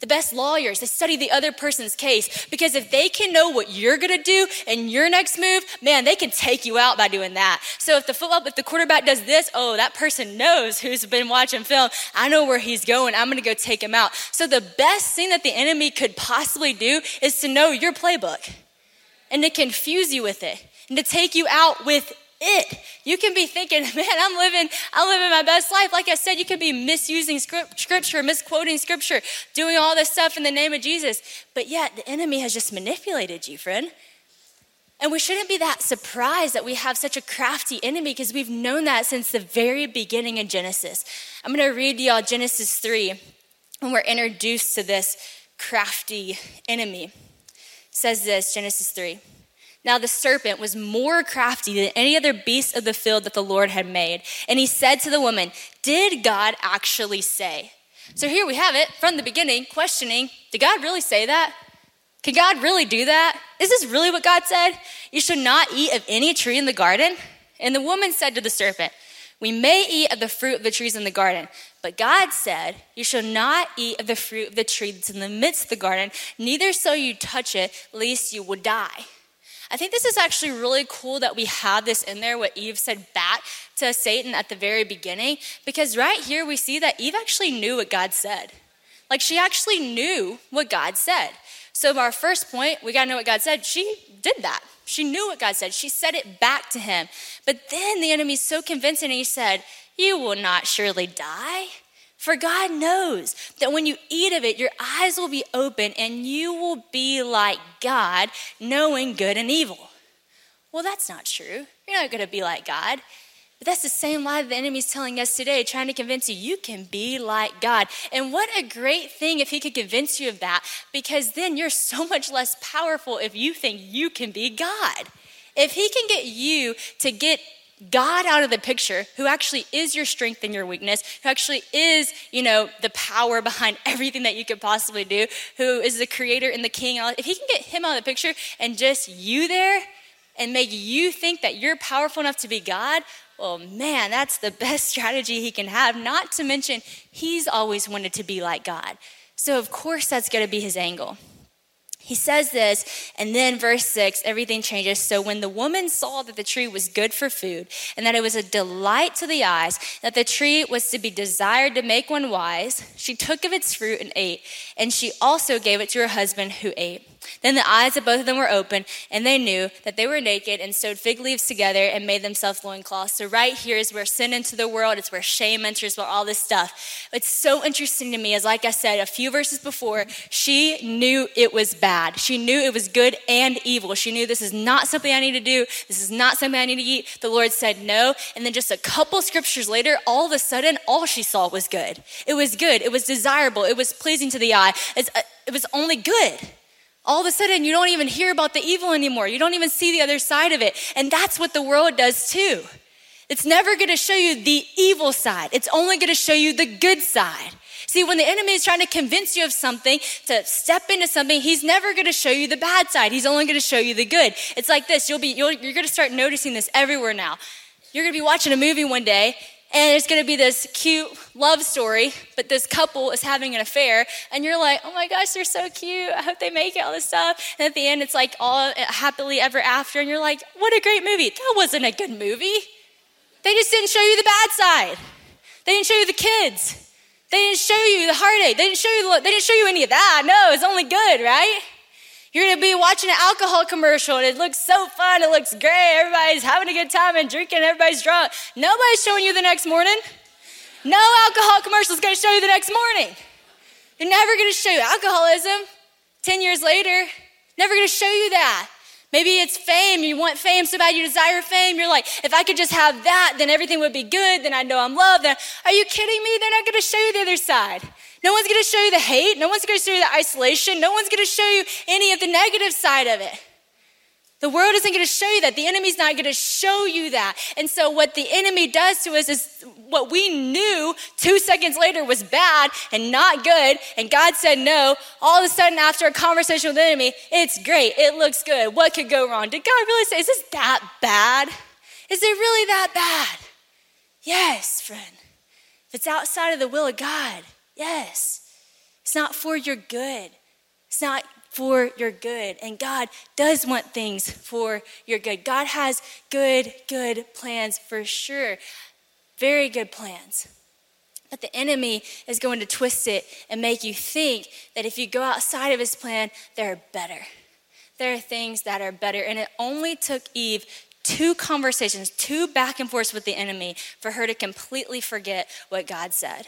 The 0.00 0.07
best 0.07 0.33
lawyers, 0.33 0.78
they 0.78 0.87
study 0.87 1.17
the 1.17 1.33
other 1.33 1.50
person's 1.50 1.97
case 1.97 2.47
because 2.50 2.76
if 2.76 2.93
they 2.93 3.09
can 3.09 3.33
know 3.33 3.49
what 3.49 3.73
you're 3.73 3.99
gonna 3.99 4.23
do 4.23 4.47
and 4.69 4.88
your 4.88 5.11
next 5.11 5.38
move, 5.38 5.64
man, 5.83 6.05
they 6.05 6.14
can 6.14 6.31
take 6.31 6.64
you 6.64 6.78
out 6.78 6.97
by 6.97 7.09
doing 7.09 7.35
that. 7.35 7.61
So 7.78 7.97
if 7.97 8.07
the 8.07 8.14
football, 8.14 8.47
if 8.47 8.55
the 8.55 8.62
quarterback 8.62 9.07
does 9.07 9.23
this, 9.23 9.50
oh, 9.55 9.76
that 9.76 9.95
person 9.95 10.37
knows 10.37 10.78
who's 10.78 11.05
been 11.05 11.28
watching 11.28 11.64
film. 11.64 11.90
I 12.14 12.28
know 12.28 12.47
where 12.47 12.61
he's 12.61 12.85
going. 12.85 13.17
I'm 13.17 13.28
gonna 13.28 13.40
go 13.40 13.55
take 13.55 13.83
him 13.83 13.95
out. 13.95 14.14
So 14.31 14.47
the 14.47 14.61
best 14.61 15.17
thing 15.17 15.31
that 15.31 15.43
the 15.43 15.52
enemy 15.52 15.90
could 15.90 16.14
possibly 16.17 16.73
do 16.73 17.00
is 17.21 17.40
to 17.40 17.49
know 17.49 17.71
your 17.71 17.93
playbook 17.93 18.52
and 19.33 19.43
to 19.43 19.50
confuse 19.50 20.14
you 20.14 20.23
with 20.23 20.45
it 20.45 20.64
and 20.88 20.97
to 20.97 21.02
take 21.02 21.35
you 21.35 21.47
out 21.50 21.85
with 21.85 22.12
it. 22.40 22.78
You 23.04 23.18
can 23.18 23.35
be 23.35 23.47
thinking, 23.47 23.83
man, 23.95 24.07
I'm 24.18 24.37
living, 24.37 24.68
I'm 24.92 25.09
living 25.09 25.30
my 25.30 25.42
best 25.42 25.71
life. 25.73 25.92
Like 25.92 26.09
I 26.09 26.14
said, 26.14 26.35
you 26.35 26.45
could 26.45 26.61
be 26.61 26.73
misusing 26.73 27.38
scripture, 27.38 28.23
misquoting 28.23 28.78
scripture, 28.78 29.21
doing 29.54 29.76
all 29.76 29.95
this 29.95 30.11
stuff 30.11 30.37
in 30.37 30.42
the 30.42 30.50
name 30.50 30.73
of 30.73 30.80
Jesus. 30.80 31.23
But 31.54 31.68
yet 31.68 31.97
the 31.97 32.09
enemy 32.09 32.40
has 32.40 32.52
just 32.54 32.73
manipulated 32.73 33.49
you, 33.49 33.59
friend. 33.59 33.90
And 35.00 35.12
we 35.12 35.21
shouldn't 35.21 35.49
be 35.49 35.59
that 35.59 35.80
surprised 35.80 36.54
that 36.54 36.64
we 36.64 36.75
have 36.75 36.99
such 36.99 37.16
a 37.16 37.23
crafty 37.23 37.78
enemy 37.85 38.11
because 38.11 38.33
we've 38.33 38.50
known 38.50 38.85
that 38.85 39.07
since 39.07 39.30
the 39.30 39.38
very 39.38 39.87
beginning 39.87 40.40
of 40.40 40.49
Genesis. 40.49 41.04
I'm 41.45 41.54
going 41.54 41.71
to 41.71 41.76
read 41.76 42.00
y'all 42.00 42.21
Genesis 42.21 42.80
3 42.80 43.14
when 43.78 43.92
we're 43.92 44.00
introduced 44.00 44.75
to 44.75 44.83
this 44.83 45.16
crafty 45.57 46.37
enemy. 46.68 47.04
It 47.04 47.12
says 47.92 48.25
this, 48.25 48.54
Genesis 48.54 48.90
3. 48.90 49.21
Now 49.88 49.97
the 49.97 50.07
serpent 50.07 50.61
was 50.61 50.76
more 50.76 51.23
crafty 51.23 51.73
than 51.73 51.92
any 51.97 52.14
other 52.14 52.35
beast 52.35 52.76
of 52.76 52.85
the 52.85 52.92
field 52.92 53.25
that 53.25 53.33
the 53.33 53.42
Lord 53.42 53.71
had 53.71 53.87
made. 53.87 54.21
And 54.47 54.59
he 54.59 54.66
said 54.66 54.97
to 54.97 55.09
the 55.09 55.18
woman, 55.18 55.50
Did 55.83 56.23
God 56.23 56.57
actually 56.61 57.23
say? 57.23 57.73
So 58.14 58.28
here 58.28 58.47
we 58.47 58.57
have 58.57 58.75
it 58.75 58.88
from 59.00 59.16
the 59.16 59.23
beginning, 59.23 59.64
questioning 59.64 60.28
Did 60.52 60.61
God 60.61 60.83
really 60.83 61.00
say 61.00 61.25
that? 61.25 61.54
Can 62.23 62.35
God 62.35 62.62
really 62.62 62.85
do 62.85 63.07
that? 63.07 63.40
Is 63.59 63.71
this 63.71 63.87
really 63.87 64.11
what 64.11 64.23
God 64.23 64.42
said? 64.45 64.73
You 65.11 65.23
should 65.23 65.38
not 65.38 65.68
eat 65.75 65.97
of 65.97 66.04
any 66.07 66.35
tree 66.35 66.59
in 66.59 66.66
the 66.66 66.75
garden? 66.75 67.16
And 67.59 67.75
the 67.75 67.80
woman 67.80 68.12
said 68.12 68.35
to 68.35 68.42
the 68.42 68.50
serpent, 68.50 68.92
We 69.40 69.52
may 69.52 69.87
eat 69.90 70.12
of 70.12 70.21
the 70.21 70.28
fruit 70.28 70.57
of 70.57 70.64
the 70.64 70.71
trees 70.71 70.97
in 70.97 71.04
the 71.04 71.11
garden, 71.11 71.49
but 71.83 71.97
God 71.97 72.35
said, 72.35 72.75
You 72.95 73.04
shall 73.04 73.23
not 73.23 73.68
eat 73.78 73.99
of 73.99 74.07
the 74.07 74.16
fruit 74.16 74.49
of 74.49 74.54
the 74.54 74.64
tree 74.64 74.90
that's 74.90 75.09
in 75.09 75.21
the 75.21 75.30
midst 75.30 75.64
of 75.64 75.71
the 75.71 75.76
garden, 75.76 76.11
neither 76.38 76.75
shall 76.75 76.95
you 76.95 77.14
touch 77.14 77.54
it, 77.54 77.73
lest 77.95 78.35
you 78.35 78.42
will 78.42 78.61
die. 78.61 79.07
I 79.71 79.77
think 79.77 79.93
this 79.93 80.05
is 80.05 80.17
actually 80.17 80.53
really 80.53 80.87
cool 80.89 81.21
that 81.21 81.37
we 81.37 81.45
have 81.45 81.85
this 81.85 82.03
in 82.03 82.21
there, 82.21 82.39
what 82.39 82.57
Eve 82.57 82.79
said 82.79 83.07
back 83.13 83.43
to 83.77 83.93
Satan 83.93 84.35
at 84.35 84.49
the 84.49 84.57
very 84.57 84.85
beginning, 84.85 85.37
because 85.67 85.97
right 85.97 86.21
here 86.21 86.47
we 86.47 86.57
see 86.57 86.79
that 86.79 86.99
Eve 86.99 87.15
actually 87.15 87.51
knew 87.51 87.77
what 87.77 87.91
God 87.91 88.15
said. 88.15 88.53
Like 89.11 89.21
she 89.21 89.39
actually 89.39 89.79
knew 89.79 90.39
what 90.51 90.71
God 90.71 90.97
said. 90.97 91.31
So, 91.73 91.97
our 91.97 92.11
first 92.11 92.51
point, 92.51 92.83
we 92.83 92.93
gotta 92.93 93.09
know 93.09 93.17
what 93.17 93.25
God 93.27 93.41
said. 93.41 93.65
She 93.65 93.95
did 94.21 94.35
that. 94.41 94.65
She 94.85 95.05
knew 95.05 95.29
what 95.29 95.39
God 95.39 95.55
said. 95.55 95.73
She 95.73 95.89
said 95.89 96.15
it 96.15 96.41
back 96.41 96.71
to 96.71 96.81
him. 96.81 97.09
But 97.47 97.71
then 97.71 98.01
the 98.01 98.11
enemy's 98.11 98.41
so 98.41 98.63
convincing, 98.63 99.11
and 99.11 99.17
he 99.17 99.23
said, 99.23 99.63
You 99.97 100.19
will 100.19 100.35
not 100.35 100.67
surely 100.67 101.07
die. 101.07 101.67
For 102.19 102.37
God 102.37 102.73
knows 102.73 103.37
that 103.61 103.73
when 103.73 103.87
you 103.87 103.97
eat 104.11 104.33
of 104.33 104.43
it, 104.45 104.59
your 104.59 104.71
eyes 104.81 105.17
will 105.17 105.29
be 105.29 105.45
open 105.55 105.93
and 105.93 106.27
you 106.27 106.53
will 106.53 106.85
be 106.93 107.23
like 107.23 107.59
God, 107.81 108.31
knowing 108.59 109.15
good 109.15 109.37
and 109.37 109.51
evil. 109.51 109.79
Well, 110.73 110.83
that's 110.83 111.09
not 111.09 111.25
true. 111.25 111.67
You're 111.87 112.03
not 112.03 112.11
going 112.11 112.21
to 112.21 112.31
be 112.31 112.43
like 112.43 112.67
God. 112.67 113.01
But 113.59 113.67
that's 113.67 113.83
the 113.83 113.89
same 113.89 114.25
lie 114.25 114.43
the 114.43 114.55
enemy's 114.55 114.91
telling 114.91 115.19
us 115.19 115.37
today, 115.37 115.63
trying 115.63 115.87
to 115.87 115.93
convince 115.93 116.29
you 116.29 116.35
you 116.35 116.57
can 116.57 116.85
be 116.85 117.21
like 117.21 117.61
God. 117.61 117.87
And 118.13 118.33
what 118.33 118.49
a 118.57 118.63
great 118.63 119.13
thing 119.13 119.39
if 119.39 119.51
he 119.51 119.61
could 119.61 119.75
convince 119.75 120.21
you 120.21 120.29
of 120.29 120.41
that, 120.41 120.65
because 120.93 121.33
then 121.33 121.57
you're 121.57 121.71
so 121.71 122.07
much 122.07 122.31
less 122.31 122.57
powerful 122.61 123.19
if 123.19 123.35
you 123.35 123.55
think 123.55 123.81
you 123.83 124.11
can 124.11 124.33
be 124.33 124.51
God. 124.51 125.09
If 125.57 125.73
he 125.73 125.89
can 125.89 126.07
get 126.09 126.27
you 126.27 126.75
to 127.01 127.11
get 127.11 127.41
God 127.91 128.27
out 128.27 128.43
of 128.43 128.51
the 128.51 128.59
picture, 128.59 129.07
who 129.17 129.27
actually 129.27 129.65
is 129.73 129.95
your 129.95 130.05
strength 130.05 130.43
and 130.43 130.53
your 130.53 130.67
weakness, 130.67 131.03
who 131.23 131.29
actually 131.29 131.63
is, 131.73 132.13
you 132.31 132.43
know, 132.43 132.69
the 132.83 132.91
power 132.91 133.41
behind 133.41 133.79
everything 133.87 134.25
that 134.25 134.37
you 134.37 134.45
could 134.45 134.61
possibly 134.61 135.05
do, 135.05 135.27
who 135.57 135.81
is 135.81 135.99
the 135.99 136.07
creator 136.07 136.51
and 136.51 136.65
the 136.65 136.69
king, 136.69 136.97
if 137.17 137.25
he 137.25 137.35
can 137.35 137.47
get 137.51 137.63
him 137.63 137.85
out 137.85 137.97
of 137.97 138.05
the 138.05 138.09
picture 138.09 138.33
and 138.59 138.77
just 138.77 139.09
you 139.09 139.49
there 139.49 139.83
and 140.39 140.53
make 140.53 140.71
you 140.71 141.11
think 141.13 141.43
that 141.43 141.57
you're 141.57 141.77
powerful 141.77 142.21
enough 142.21 142.37
to 142.39 142.49
be 142.49 142.61
God, 142.61 143.03
well, 143.39 143.59
man, 143.59 144.11
that's 144.11 144.39
the 144.39 144.51
best 144.51 144.85
strategy 144.91 145.41
he 145.41 145.51
can 145.51 145.67
have. 145.67 145.97
Not 145.97 146.33
to 146.33 146.45
mention, 146.45 146.83
he's 147.11 147.47
always 147.47 147.89
wanted 147.89 148.13
to 148.15 148.25
be 148.25 148.43
like 148.43 148.65
God. 148.65 148.99
So, 149.37 149.59
of 149.59 149.71
course, 149.71 150.09
that's 150.09 150.29
going 150.29 150.45
to 150.45 150.51
be 150.51 150.61
his 150.61 150.77
angle. 150.77 151.17
He 152.09 152.15
says 152.15 152.53
this, 152.53 153.12
and 153.19 153.35
then 153.35 153.59
verse 153.59 153.85
6, 153.85 154.23
everything 154.25 154.62
changes. 154.62 154.99
So 154.99 155.21
when 155.21 155.43
the 155.43 155.49
woman 155.50 155.91
saw 155.91 156.23
that 156.23 156.37
the 156.37 156.43
tree 156.43 156.67
was 156.67 156.88
good 156.88 157.12
for 157.12 157.29
food, 157.29 157.69
and 157.99 158.07
that 158.07 158.15
it 158.15 158.23
was 158.23 158.35
a 158.35 158.43
delight 158.43 159.15
to 159.17 159.27
the 159.27 159.45
eyes, 159.45 159.79
that 160.00 160.15
the 160.15 160.25
tree 160.25 160.65
was 160.65 160.91
to 160.91 160.99
be 160.99 161.11
desired 161.11 161.75
to 161.75 161.83
make 161.83 162.09
one 162.09 162.31
wise, 162.31 162.83
she 162.97 163.15
took 163.15 163.45
of 163.45 163.53
its 163.53 163.75
fruit 163.75 164.00
and 164.00 164.11
ate, 164.17 164.41
and 164.79 164.91
she 164.91 165.12
also 165.21 165.59
gave 165.59 165.83
it 165.83 165.91
to 165.91 165.99
her 165.99 166.09
husband 166.09 166.53
who 166.53 166.73
ate. 166.79 167.07
Then 167.43 167.55
the 167.55 167.69
eyes 167.69 167.97
of 167.97 168.05
both 168.05 168.21
of 168.21 168.27
them 168.27 168.39
were 168.39 168.51
open, 168.51 168.85
and 169.11 169.25
they 169.25 169.39
knew 169.39 169.71
that 169.85 169.97
they 169.97 170.07
were 170.07 170.21
naked 170.21 170.61
and 170.61 170.75
sewed 170.75 170.99
fig 170.99 171.21
leaves 171.21 171.47
together 171.47 171.85
and 171.85 172.07
made 172.07 172.23
themselves 172.23 172.65
loincloths. 172.65 173.15
So, 173.15 173.27
right 173.27 173.55
here 173.55 173.77
is 173.77 173.93
where 173.93 174.07
sin 174.07 174.33
into 174.33 174.57
the 174.57 174.69
world, 174.69 174.99
it's 174.99 175.13
where 175.13 175.23
shame 175.23 175.65
enters, 175.65 175.97
where 175.97 176.07
all 176.07 176.25
this 176.25 176.39
stuff. 176.39 177.09
It's 177.13 177.29
so 177.29 177.65
interesting 177.65 178.13
to 178.13 178.19
me, 178.19 178.35
as 178.35 178.45
like 178.45 178.65
I 178.65 178.71
said 178.71 179.01
a 179.01 179.07
few 179.07 179.31
verses 179.31 179.59
before, 179.59 180.07
she 180.31 180.79
knew 180.83 181.29
it 181.37 181.53
was 181.53 181.75
bad. 181.75 182.19
She 182.19 182.39
knew 182.39 182.59
it 182.61 182.75
was 182.75 182.89
good 182.89 183.17
and 183.29 183.59
evil. 183.65 183.95
She 183.95 184.13
knew 184.13 184.27
this 184.27 184.43
is 184.43 184.53
not 184.53 184.89
something 184.89 185.13
I 185.13 185.21
need 185.21 185.33
to 185.33 185.41
do, 185.41 185.67
this 185.87 186.03
is 186.03 186.11
not 186.11 186.39
something 186.39 186.61
I 186.61 186.67
need 186.67 186.77
to 186.77 186.83
eat. 186.83 187.19
The 187.21 187.29
Lord 187.29 187.53
said 187.53 187.83
no. 187.83 188.15
And 188.37 188.45
then 188.45 188.53
just 188.53 188.71
a 188.71 188.77
couple 188.77 189.21
scriptures 189.23 189.69
later, 189.69 189.99
all 190.07 190.27
of 190.27 190.33
a 190.33 190.39
sudden, 190.39 190.79
all 190.87 191.07
she 191.07 191.23
saw 191.23 191.49
was 191.49 191.69
good. 191.69 192.03
It 192.27 192.35
was 192.35 192.57
good, 192.57 192.83
it 192.83 192.93
was 192.93 193.05
desirable, 193.05 193.65
it 193.65 193.77
was 193.77 193.93
pleasing 193.93 194.31
to 194.31 194.39
the 194.39 194.55
eye, 194.55 194.73
uh, 194.97 195.03
it 195.47 195.53
was 195.53 195.67
only 195.73 195.97
good 195.97 196.39
all 197.09 197.23
of 197.23 197.27
a 197.27 197.33
sudden 197.33 197.65
you 197.65 197.73
don't 197.73 197.88
even 197.88 198.07
hear 198.07 198.31
about 198.31 198.55
the 198.55 198.61
evil 198.61 198.93
anymore. 198.93 199.27
You 199.27 199.41
don't 199.41 199.55
even 199.55 199.71
see 199.71 199.91
the 199.91 200.03
other 200.03 200.21
side 200.21 200.53
of 200.53 200.62
it. 200.62 200.77
And 200.95 201.11
that's 201.11 201.41
what 201.41 201.55
the 201.55 201.62
world 201.62 201.97
does 201.97 202.31
too. 202.31 202.62
It's 203.29 203.45
never 203.45 203.75
going 203.77 203.88
to 203.88 203.97
show 203.97 204.15
you 204.15 204.43
the 204.43 204.65
evil 204.77 205.12
side, 205.12 205.50
it's 205.53 205.69
only 205.73 205.99
going 205.99 206.09
to 206.09 206.15
show 206.15 206.35
you 206.35 206.55
the 206.55 206.67
good 206.67 207.00
side. 207.00 207.50
See, 207.87 208.05
when 208.05 208.19
the 208.19 208.29
enemy 208.29 208.53
is 208.53 208.65
trying 208.65 208.81
to 208.81 208.87
convince 208.87 209.35
you 209.35 209.47
of 209.47 209.53
something, 209.53 209.99
to 210.27 210.45
step 210.45 210.91
into 210.91 211.09
something, 211.09 211.41
he's 211.41 211.65
never 211.65 211.95
going 211.95 212.05
to 212.05 212.12
show 212.12 212.29
you 212.29 212.47
the 212.47 212.59
bad 212.59 212.91
side. 212.91 213.12
He's 213.12 213.25
only 213.25 213.47
going 213.47 213.57
to 213.57 213.65
show 213.65 213.79
you 213.79 213.95
the 213.95 214.05
good. 214.05 214.35
It's 214.59 214.69
like 214.69 214.87
this. 214.87 215.09
You'll 215.09 215.19
be, 215.19 215.29
you'll, 215.29 215.53
you're 215.53 215.73
going 215.73 215.87
to 215.87 215.93
start 215.93 216.12
noticing 216.12 216.53
this 216.53 216.69
everywhere 216.75 217.15
now. 217.15 217.38
You're 217.93 218.05
going 218.05 218.12
to 218.12 218.19
be 218.19 218.25
watching 218.25 218.53
a 218.53 218.59
movie 218.59 218.85
one 218.85 219.05
day 219.05 219.37
and 219.73 219.97
it's 219.97 220.07
gonna 220.07 220.25
be 220.25 220.37
this 220.37 220.67
cute 220.73 221.09
love 221.35 221.63
story, 221.63 222.13
but 222.37 222.49
this 222.49 222.67
couple 222.67 223.11
is 223.11 223.23
having 223.23 223.55
an 223.55 223.61
affair, 223.61 224.07
and 224.33 224.45
you're 224.45 224.59
like, 224.59 224.81
oh 224.85 224.93
my 224.95 225.09
gosh, 225.09 225.31
they're 225.33 225.45
so 225.45 225.69
cute. 225.71 226.13
I 226.13 226.23
hope 226.23 226.41
they 226.41 226.51
make 226.51 226.77
it, 226.77 226.85
all 226.85 226.93
this 226.93 227.05
stuff. 227.05 227.55
And 227.59 227.67
at 227.67 227.75
the 227.75 227.87
end, 227.87 228.03
it's 228.03 228.15
like 228.15 228.35
all 228.41 228.71
uh, 228.71 228.75
happily 228.77 229.41
ever 229.41 229.61
after, 229.61 230.01
and 230.01 230.09
you're 230.09 230.21
like, 230.21 230.43
what 230.57 230.73
a 230.73 230.81
great 230.81 231.05
movie. 231.05 231.31
That 231.31 231.55
wasn't 231.57 231.85
a 231.85 231.93
good 231.93 232.11
movie. 232.11 232.59
They 233.45 233.55
just 233.55 233.71
didn't 233.71 233.91
show 233.91 234.03
you 234.03 234.17
the 234.17 234.25
bad 234.25 234.51
side. 234.51 234.99
They 235.65 235.73
didn't 235.73 235.87
show 235.87 235.95
you 235.95 236.07
the 236.07 236.13
kids. 236.13 236.93
They 237.31 237.37
didn't 237.37 237.59
show 237.59 237.85
you 237.85 238.07
the 238.07 238.15
heartache. 238.15 238.57
They 238.57 238.65
didn't 238.65 238.79
show 238.79 238.91
you. 238.91 239.15
The, 239.15 239.21
they 239.21 239.31
didn't 239.31 239.45
show 239.45 239.55
you 239.55 239.69
any 239.69 239.85
of 239.85 239.91
that. 239.91 240.23
No, 240.25 240.55
it's 240.55 240.65
only 240.65 240.85
good, 240.85 241.23
right? 241.23 241.61
You're 242.33 242.47
gonna 242.49 242.61
be 242.61 242.75
watching 242.75 243.09
an 243.09 243.17
alcohol 243.21 243.65
commercial 243.65 244.17
and 244.17 244.27
it 244.27 244.37
looks 244.37 244.59
so 244.59 244.87
fun, 244.89 245.23
it 245.23 245.31
looks 245.31 245.55
great, 245.55 245.95
everybody's 245.97 246.43
having 246.43 246.69
a 246.69 246.73
good 246.73 246.91
time 246.91 247.17
and 247.17 247.29
drinking, 247.29 247.61
everybody's 247.61 248.03
drunk. 248.03 248.33
Nobody's 248.55 249.03
showing 249.03 249.25
you 249.25 249.33
the 249.33 249.43
next 249.43 249.67
morning. 249.67 249.97
No 250.85 250.99
alcohol 251.27 251.63
commercial 251.63 251.95
is 251.95 252.01
gonna 252.01 252.17
show 252.17 252.31
you 252.31 252.41
the 252.41 252.47
next 252.49 252.71
morning. 252.71 253.17
They're 253.99 254.09
never 254.09 254.37
gonna 254.37 254.53
show 254.53 254.71
you 254.71 254.81
alcoholism 254.81 255.67
10 256.23 256.43
years 256.43 256.63
later, 256.63 257.07
never 257.57 257.75
gonna 257.75 257.89
show 257.89 258.11
you 258.11 258.31
that. 258.31 258.69
Maybe 259.11 259.41
it's 259.41 259.57
fame. 259.57 260.03
You 260.03 260.19
want 260.19 260.37
fame 260.37 260.67
so 260.67 260.77
bad 260.77 260.95
you 260.95 261.07
desire 261.07 261.41
fame. 261.41 261.79
You're 261.79 261.88
like, 261.88 262.07
if 262.25 262.35
I 262.35 262.43
could 262.43 262.59
just 262.59 262.73
have 262.73 263.03
that, 263.05 263.37
then 263.38 263.49
everything 263.49 263.81
would 263.81 263.95
be 263.95 264.03
good. 264.03 264.45
Then 264.45 264.53
I 264.53 264.62
know 264.62 264.79
I'm 264.79 264.95
loved. 264.95 265.25
Then, 265.25 265.35
are 265.65 265.73
you 265.73 265.85
kidding 265.87 266.23
me? 266.23 266.31
They're 266.38 266.50
not 266.50 266.65
going 266.67 266.75
to 266.75 266.83
show 266.83 266.99
you 266.99 267.12
the 267.15 267.21
other 267.21 267.37
side. 267.38 267.83
No 268.23 268.33
one's 268.35 268.47
going 268.47 268.61
to 268.61 268.69
show 268.69 268.79
you 268.85 268.91
the 268.91 268.99
hate. 268.99 269.38
No 269.38 269.49
one's 269.49 269.65
going 269.65 269.79
to 269.79 269.85
show 269.85 269.93
you 269.93 270.00
the 270.00 270.15
isolation. 270.15 270.81
No 270.81 270.93
one's 270.93 271.09
going 271.09 271.25
to 271.25 271.31
show 271.31 271.49
you 271.49 271.65
any 271.87 272.12
of 272.12 272.21
the 272.21 272.27
negative 272.27 272.73
side 272.73 273.07
of 273.07 273.21
it. 273.23 273.48
The 274.40 274.49
world 274.49 274.73
isn't 274.76 274.92
going 274.92 275.04
to 275.04 275.12
show 275.12 275.28
you 275.28 275.40
that. 275.40 275.57
The 275.57 275.66
enemy's 275.66 275.99
not 275.99 276.12
going 276.12 276.25
to 276.25 276.33
show 276.33 276.85
you 276.85 277.11
that. 277.11 277.37
And 277.57 277.68
so, 277.68 277.90
what 277.90 278.14
the 278.14 278.26
enemy 278.30 278.68
does 278.68 279.02
to 279.02 279.11
us 279.16 279.28
is 279.28 279.64
what 279.88 280.12
we 280.12 280.28
knew 280.28 280.95
two 281.16 281.40
seconds 281.40 281.76
later 281.76 282.04
was 282.04 282.23
bad 282.23 282.71
and 282.92 283.11
not 283.11 283.42
good, 283.42 283.78
and 283.97 284.09
God 284.11 284.35
said 284.35 284.59
no. 284.59 284.95
All 285.21 285.38
of 285.38 285.45
a 285.45 285.52
sudden, 285.52 285.78
after 285.78 286.07
a 286.07 286.12
conversation 286.12 286.68
with 286.68 286.76
the 286.76 286.85
enemy, 286.85 287.14
it's 287.33 287.61
great. 287.64 287.95
It 287.99 288.14
looks 288.14 288.45
good. 288.45 288.76
What 288.76 288.95
could 288.95 289.11
go 289.11 289.28
wrong? 289.28 289.49
Did 289.49 289.64
God 289.64 289.87
really 289.87 290.04
say, 290.04 290.18
Is 290.18 290.26
this 290.26 290.45
that 290.52 290.88
bad? 291.02 291.49
Is 292.09 292.23
it 292.23 292.26
really 292.26 292.66
that 292.66 292.88
bad? 292.95 293.49
Yes, 294.23 294.80
friend. 294.80 295.02
If 295.88 295.95
it's 295.95 296.07
outside 296.07 296.52
of 296.52 296.61
the 296.61 296.68
will 296.68 296.87
of 296.87 296.97
God, 296.97 297.42
yes. 297.76 298.42
It's 299.02 299.14
not 299.14 299.35
for 299.35 299.57
your 299.57 299.76
good. 299.76 300.30
It's 300.87 301.02
not 301.02 301.25
for 301.59 301.91
your 301.97 302.12
good. 302.12 302.57
And 302.62 302.79
God 302.79 303.09
does 303.35 303.67
want 303.67 303.87
things 303.87 304.31
for 304.31 304.81
your 305.07 305.19
good. 305.19 305.45
God 305.45 305.67
has 305.67 306.00
good, 306.31 306.73
good 306.87 307.25
plans 307.35 307.79
for 307.79 308.05
sure. 308.05 308.59
Very 309.38 309.69
good 309.69 309.91
plans. 309.91 310.47
But 311.31 311.41
the 311.41 311.55
enemy 311.55 312.05
is 312.29 312.38
going 312.38 312.61
to 312.61 312.67
twist 312.67 313.09
it 313.09 313.25
and 313.50 313.61
make 313.61 313.83
you 313.83 313.93
think 313.93 314.47
that 314.77 314.87
if 314.87 314.99
you 314.99 315.09
go 315.09 315.21
outside 315.21 315.71
of 315.71 315.81
his 315.81 315.97
plan, 315.97 316.31
they're 316.55 316.81
better. 316.93 317.27
There 317.99 318.15
are 318.15 318.21
things 318.21 318.62
that 318.62 318.81
are 318.81 318.93
better. 318.93 319.25
And 319.25 319.41
it 319.41 319.49
only 319.59 319.97
took 319.97 320.23
Eve 320.35 320.65
two 321.03 321.35
conversations, 321.35 322.11
two 322.11 322.47
back 322.47 322.79
and 322.79 322.88
forths 322.88 323.12
with 323.12 323.25
the 323.25 323.35
enemy 323.35 323.75
for 323.99 324.12
her 324.12 324.29
to 324.29 324.35
completely 324.35 325.00
forget 325.00 325.49
what 325.71 325.88
God 325.88 326.15
said. 326.15 326.47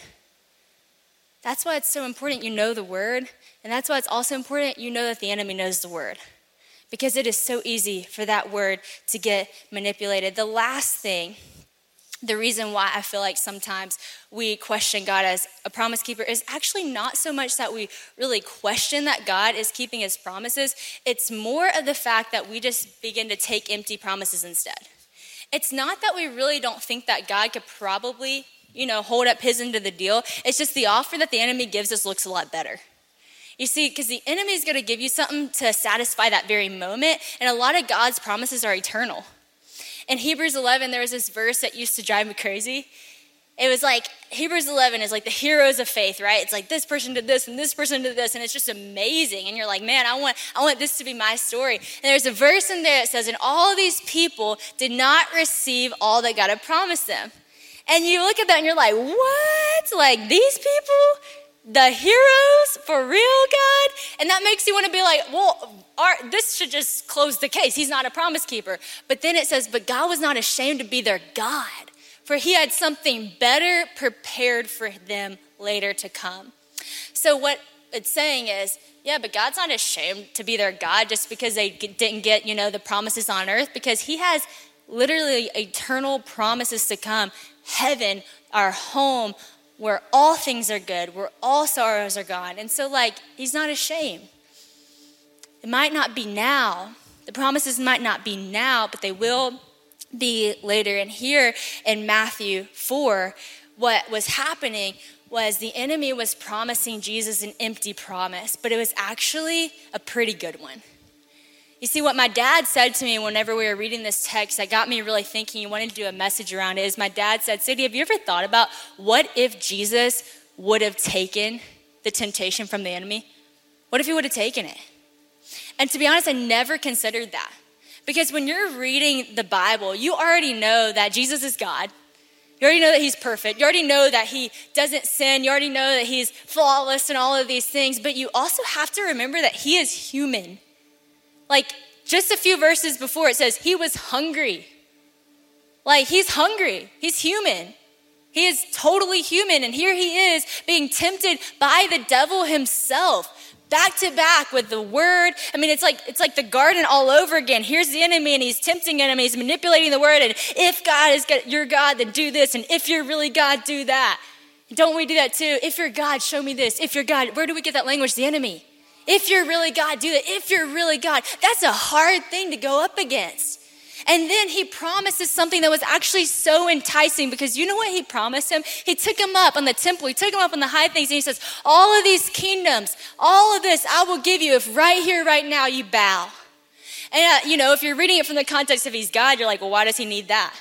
That's 1.42 1.64
why 1.64 1.76
it's 1.76 1.90
so 1.90 2.04
important 2.04 2.44
you 2.44 2.50
know 2.50 2.74
the 2.74 2.84
word, 2.84 3.28
and 3.64 3.72
that's 3.72 3.88
why 3.88 3.98
it's 3.98 4.08
also 4.08 4.34
important 4.34 4.78
you 4.78 4.90
know 4.90 5.04
that 5.04 5.20
the 5.20 5.30
enemy 5.30 5.54
knows 5.54 5.80
the 5.80 5.88
word. 5.88 6.18
Because 6.90 7.16
it 7.16 7.26
is 7.26 7.36
so 7.36 7.62
easy 7.64 8.02
for 8.02 8.26
that 8.26 8.50
word 8.50 8.80
to 9.08 9.18
get 9.18 9.48
manipulated. 9.70 10.34
The 10.34 10.44
last 10.44 10.96
thing, 10.96 11.36
the 12.22 12.36
reason 12.36 12.72
why 12.72 12.90
I 12.94 13.00
feel 13.00 13.20
like 13.20 13.38
sometimes 13.38 13.98
we 14.30 14.56
question 14.56 15.04
God 15.04 15.24
as 15.24 15.46
a 15.64 15.70
promise 15.70 16.02
keeper 16.02 16.22
is 16.22 16.44
actually 16.48 16.84
not 16.84 17.16
so 17.16 17.32
much 17.32 17.56
that 17.56 17.72
we 17.72 17.88
really 18.18 18.40
question 18.40 19.06
that 19.06 19.24
God 19.24 19.54
is 19.54 19.70
keeping 19.70 20.00
his 20.00 20.18
promises, 20.18 20.74
it's 21.06 21.30
more 21.30 21.68
of 21.68 21.86
the 21.86 21.94
fact 21.94 22.32
that 22.32 22.50
we 22.50 22.60
just 22.60 23.00
begin 23.00 23.28
to 23.30 23.36
take 23.36 23.72
empty 23.72 23.96
promises 23.96 24.44
instead. 24.44 24.88
It's 25.52 25.72
not 25.72 26.02
that 26.02 26.14
we 26.14 26.26
really 26.26 26.60
don't 26.60 26.82
think 26.82 27.06
that 27.06 27.26
God 27.26 27.52
could 27.52 27.66
probably 27.66 28.44
you 28.74 28.86
know, 28.86 29.02
hold 29.02 29.26
up 29.26 29.40
his 29.40 29.60
end 29.60 29.74
of 29.74 29.84
the 29.84 29.90
deal. 29.90 30.22
It's 30.44 30.58
just 30.58 30.74
the 30.74 30.86
offer 30.86 31.18
that 31.18 31.30
the 31.30 31.40
enemy 31.40 31.66
gives 31.66 31.92
us 31.92 32.06
looks 32.06 32.24
a 32.24 32.30
lot 32.30 32.52
better. 32.52 32.80
You 33.58 33.66
see, 33.66 33.90
because 33.90 34.08
the 34.08 34.22
enemy 34.26 34.54
is 34.54 34.64
going 34.64 34.76
to 34.76 34.82
give 34.82 35.00
you 35.00 35.10
something 35.10 35.50
to 35.50 35.72
satisfy 35.74 36.30
that 36.30 36.48
very 36.48 36.70
moment, 36.70 37.18
and 37.40 37.50
a 37.50 37.52
lot 37.52 37.78
of 37.78 37.86
God's 37.86 38.18
promises 38.18 38.64
are 38.64 38.74
eternal. 38.74 39.24
In 40.08 40.18
Hebrews 40.18 40.56
11, 40.56 40.90
there 40.90 41.02
was 41.02 41.10
this 41.10 41.28
verse 41.28 41.60
that 41.60 41.74
used 41.74 41.94
to 41.96 42.02
drive 42.02 42.26
me 42.26 42.34
crazy. 42.34 42.86
It 43.58 43.68
was 43.68 43.82
like 43.82 44.08
Hebrews 44.30 44.66
11 44.66 45.02
is 45.02 45.12
like 45.12 45.24
the 45.24 45.30
heroes 45.30 45.78
of 45.78 45.86
faith, 45.86 46.18
right? 46.18 46.42
It's 46.42 46.52
like 46.52 46.70
this 46.70 46.86
person 46.86 47.12
did 47.12 47.26
this 47.26 47.46
and 47.46 47.58
this 47.58 47.74
person 47.74 48.00
did 48.00 48.16
this, 48.16 48.34
and 48.34 48.42
it's 48.42 48.54
just 48.54 48.70
amazing. 48.70 49.46
And 49.46 49.56
you're 49.56 49.66
like, 49.66 49.82
man, 49.82 50.06
I 50.06 50.18
want, 50.18 50.38
I 50.56 50.62
want 50.62 50.78
this 50.78 50.96
to 50.96 51.04
be 51.04 51.12
my 51.12 51.36
story. 51.36 51.76
And 51.76 52.04
there's 52.04 52.24
a 52.24 52.32
verse 52.32 52.70
in 52.70 52.82
there 52.82 53.02
that 53.02 53.08
says, 53.08 53.28
and 53.28 53.36
all 53.42 53.76
these 53.76 54.00
people 54.02 54.58
did 54.78 54.90
not 54.90 55.26
receive 55.34 55.92
all 56.00 56.22
that 56.22 56.36
God 56.36 56.48
had 56.48 56.62
promised 56.62 57.06
them. 57.06 57.30
And 57.88 58.04
you 58.04 58.20
look 58.20 58.38
at 58.38 58.48
that 58.48 58.58
and 58.58 58.66
you're 58.66 58.76
like, 58.76 58.94
what? 58.94 59.96
Like 59.96 60.28
these 60.28 60.58
people? 60.58 61.72
The 61.72 61.90
heroes 61.90 62.78
for 62.84 63.06
real, 63.06 63.44
God? 63.52 63.90
And 64.18 64.30
that 64.30 64.40
makes 64.42 64.66
you 64.66 64.74
want 64.74 64.86
to 64.86 64.92
be 64.92 65.02
like, 65.02 65.20
well, 65.32 65.84
our, 65.98 66.30
this 66.30 66.56
should 66.56 66.70
just 66.70 67.06
close 67.06 67.38
the 67.38 67.48
case. 67.48 67.74
He's 67.74 67.90
not 67.90 68.06
a 68.06 68.10
promise 68.10 68.46
keeper. 68.46 68.78
But 69.08 69.20
then 69.20 69.36
it 69.36 69.46
says, 69.46 69.68
but 69.68 69.86
God 69.86 70.08
was 70.08 70.20
not 70.20 70.36
ashamed 70.36 70.80
to 70.80 70.86
be 70.86 71.02
their 71.02 71.20
God, 71.34 71.90
for 72.24 72.36
he 72.36 72.54
had 72.54 72.72
something 72.72 73.32
better 73.38 73.88
prepared 73.94 74.68
for 74.68 74.90
them 75.06 75.36
later 75.58 75.92
to 75.92 76.08
come. 76.08 76.52
So, 77.12 77.36
what 77.36 77.60
it's 77.92 78.10
saying 78.10 78.48
is, 78.48 78.78
yeah, 79.04 79.18
but 79.18 79.32
God's 79.32 79.56
not 79.56 79.70
ashamed 79.70 80.32
to 80.34 80.44
be 80.44 80.56
their 80.56 80.72
God 80.72 81.08
just 81.08 81.28
because 81.28 81.54
they 81.54 81.70
didn't 81.70 82.22
get, 82.22 82.46
you 82.46 82.54
know, 82.54 82.70
the 82.70 82.78
promises 82.78 83.28
on 83.28 83.48
earth, 83.48 83.70
because 83.74 84.00
he 84.00 84.18
has 84.18 84.46
literally 84.88 85.50
eternal 85.54 86.18
promises 86.18 86.86
to 86.88 86.96
come 86.96 87.30
heaven, 87.64 88.22
our 88.52 88.70
home, 88.70 89.34
where 89.76 90.02
all 90.12 90.36
things 90.36 90.70
are 90.70 90.78
good, 90.78 91.14
where 91.14 91.30
all 91.42 91.66
sorrows 91.66 92.16
are 92.16 92.24
gone. 92.24 92.58
And 92.58 92.70
so, 92.70 92.88
like, 92.88 93.14
he's 93.36 93.54
not 93.54 93.70
ashamed. 93.70 94.28
It 95.62 95.68
might 95.68 95.92
not 95.92 96.14
be 96.14 96.26
now. 96.26 96.94
The 97.26 97.32
promises 97.32 97.78
might 97.78 98.02
not 98.02 98.24
be 98.24 98.36
now, 98.36 98.88
but 98.90 99.02
they 99.02 99.12
will 99.12 99.60
be 100.16 100.54
later. 100.62 100.96
And 100.96 101.10
here 101.10 101.54
in 101.86 102.06
Matthew 102.06 102.64
4, 102.72 103.34
what 103.76 104.10
was 104.10 104.26
happening 104.26 104.94
was 105.30 105.58
the 105.58 105.74
enemy 105.74 106.12
was 106.12 106.34
promising 106.34 107.00
Jesus 107.00 107.42
an 107.42 107.54
empty 107.60 107.94
promise, 107.94 108.56
but 108.56 108.72
it 108.72 108.76
was 108.76 108.92
actually 108.96 109.72
a 109.94 109.98
pretty 109.98 110.34
good 110.34 110.60
one. 110.60 110.82
You 111.80 111.86
see, 111.86 112.02
what 112.02 112.14
my 112.14 112.28
dad 112.28 112.66
said 112.66 112.94
to 112.96 113.06
me 113.06 113.18
whenever 113.18 113.56
we 113.56 113.66
were 113.66 113.74
reading 113.74 114.02
this 114.02 114.26
text 114.28 114.58
that 114.58 114.68
got 114.68 114.86
me 114.86 115.00
really 115.00 115.22
thinking, 115.22 115.60
he 115.60 115.66
wanted 115.66 115.88
to 115.88 115.94
do 115.94 116.06
a 116.06 116.12
message 116.12 116.52
around 116.52 116.76
it, 116.76 116.82
is 116.82 116.98
my 116.98 117.08
dad 117.08 117.42
said, 117.42 117.62
Sadie, 117.62 117.84
have 117.84 117.94
you 117.94 118.02
ever 118.02 118.18
thought 118.18 118.44
about 118.44 118.68
what 118.98 119.30
if 119.34 119.58
Jesus 119.58 120.22
would 120.58 120.82
have 120.82 120.96
taken 120.96 121.60
the 122.04 122.10
temptation 122.10 122.66
from 122.66 122.82
the 122.82 122.90
enemy? 122.90 123.26
What 123.88 124.02
if 124.02 124.06
he 124.06 124.12
would 124.12 124.24
have 124.24 124.32
taken 124.32 124.66
it? 124.66 124.76
And 125.78 125.88
to 125.90 125.98
be 125.98 126.06
honest, 126.06 126.28
I 126.28 126.32
never 126.32 126.76
considered 126.76 127.32
that. 127.32 127.50
Because 128.04 128.30
when 128.30 128.46
you're 128.46 128.78
reading 128.78 129.34
the 129.34 129.44
Bible, 129.44 129.94
you 129.94 130.12
already 130.12 130.52
know 130.52 130.92
that 130.92 131.12
Jesus 131.12 131.42
is 131.42 131.56
God. 131.56 131.90
You 132.60 132.66
already 132.66 132.80
know 132.80 132.92
that 132.92 133.00
he's 133.00 133.16
perfect. 133.16 133.58
You 133.58 133.64
already 133.64 133.84
know 133.84 134.10
that 134.10 134.26
he 134.26 134.50
doesn't 134.74 135.06
sin. 135.06 135.44
You 135.44 135.50
already 135.50 135.70
know 135.70 135.94
that 135.96 136.04
he's 136.04 136.30
flawless 136.30 137.08
and 137.08 137.16
all 137.16 137.34
of 137.34 137.48
these 137.48 137.64
things. 137.64 137.98
But 137.98 138.16
you 138.16 138.28
also 138.34 138.62
have 138.64 138.90
to 138.92 139.02
remember 139.02 139.40
that 139.40 139.54
he 139.54 139.78
is 139.78 139.90
human. 140.10 140.58
Like 141.50 141.70
just 142.06 142.30
a 142.30 142.36
few 142.36 142.56
verses 142.58 142.96
before, 142.96 143.28
it 143.28 143.36
says 143.36 143.56
he 143.56 143.74
was 143.74 143.94
hungry. 143.94 144.66
Like 145.84 146.06
he's 146.06 146.30
hungry, 146.30 146.90
he's 147.00 147.18
human. 147.18 147.74
He 148.32 148.46
is 148.46 148.64
totally 148.72 149.22
human, 149.22 149.64
and 149.64 149.74
here 149.74 149.92
he 149.92 150.34
is 150.34 150.46
being 150.64 150.88
tempted 150.88 151.40
by 151.58 151.88
the 151.90 151.98
devil 152.06 152.44
himself 152.44 153.56
back 153.70 153.96
to 153.96 154.10
back 154.10 154.52
with 154.52 154.68
the 154.68 154.80
word. 154.80 155.32
I 155.54 155.56
mean, 155.56 155.70
it's 155.70 155.82
like 155.82 156.00
it's 156.06 156.20
like 156.20 156.36
the 156.36 156.44
garden 156.44 156.84
all 156.88 157.10
over 157.10 157.36
again. 157.36 157.64
Here's 157.64 157.88
the 157.88 158.02
enemy, 158.02 158.34
and 158.34 158.42
he's 158.42 158.60
tempting 158.60 159.00
him. 159.00 159.18
He's 159.18 159.36
manipulating 159.36 159.90
the 159.90 159.98
word. 159.98 160.22
And 160.22 160.34
if 160.56 160.84
God 160.84 161.12
is 161.12 161.26
your 161.46 161.66
God, 161.66 161.98
then 161.98 162.12
do 162.12 162.30
this. 162.30 162.54
And 162.54 162.64
if 162.70 162.88
you're 162.88 163.04
really 163.04 163.30
God, 163.30 163.64
do 163.64 163.84
that. 163.86 164.20
Don't 164.74 164.94
we 164.94 165.06
do 165.06 165.16
that 165.16 165.34
too? 165.34 165.58
If 165.62 165.78
you're 165.78 165.88
God, 165.88 166.22
show 166.22 166.40
me 166.40 166.54
this. 166.54 166.78
If 166.78 166.94
you're 166.94 167.02
God, 167.02 167.34
where 167.36 167.46
do 167.46 167.54
we 167.54 167.62
get 167.62 167.74
that 167.74 167.86
language? 167.86 168.14
The 168.14 168.24
enemy. 168.24 168.64
If 169.12 169.28
you're 169.28 169.44
really 169.44 169.72
God, 169.72 169.98
do 169.98 170.08
it. 170.08 170.22
If 170.26 170.50
you're 170.50 170.66
really 170.66 170.96
God, 170.96 171.24
that's 171.42 171.64
a 171.64 171.72
hard 171.72 172.22
thing 172.26 172.52
to 172.52 172.56
go 172.56 172.84
up 172.84 172.96
against. 172.96 173.60
And 174.06 174.30
then 174.30 174.48
he 174.48 174.64
promises 174.64 175.28
something 175.28 175.62
that 175.62 175.70
was 175.70 175.82
actually 175.82 176.26
so 176.26 176.70
enticing 176.70 177.28
because 177.28 177.58
you 177.58 177.66
know 177.66 177.74
what 177.74 177.90
he 177.90 178.04
promised 178.04 178.50
him? 178.50 178.62
He 178.86 178.94
took 178.94 179.18
him 179.18 179.34
up 179.34 179.56
on 179.56 179.64
the 179.64 179.74
temple, 179.74 180.06
he 180.06 180.14
took 180.14 180.32
him 180.32 180.38
up 180.38 180.52
on 180.52 180.60
the 180.60 180.68
high 180.68 180.86
things, 180.86 181.10
and 181.10 181.16
he 181.16 181.20
says, 181.20 181.40
All 181.64 181.98
of 181.98 182.04
these 182.04 182.30
kingdoms, 182.30 182.96
all 183.18 183.56
of 183.56 183.62
this 183.62 183.84
I 183.90 184.04
will 184.04 184.18
give 184.18 184.40
you 184.40 184.54
if 184.54 184.74
right 184.76 185.02
here, 185.02 185.24
right 185.24 185.44
now 185.44 185.66
you 185.66 185.82
bow. 185.82 186.28
And 187.12 187.44
uh, 187.44 187.48
you 187.48 187.56
know, 187.56 187.72
if 187.72 187.82
you're 187.82 187.96
reading 187.96 188.18
it 188.18 188.26
from 188.26 188.36
the 188.36 188.44
context 188.44 188.86
of 188.86 188.92
he's 188.92 189.10
God, 189.10 189.40
you're 189.40 189.48
like, 189.48 189.60
Well, 189.60 189.70
why 189.70 189.84
does 189.84 189.96
he 189.96 190.04
need 190.04 190.28
that? 190.28 190.54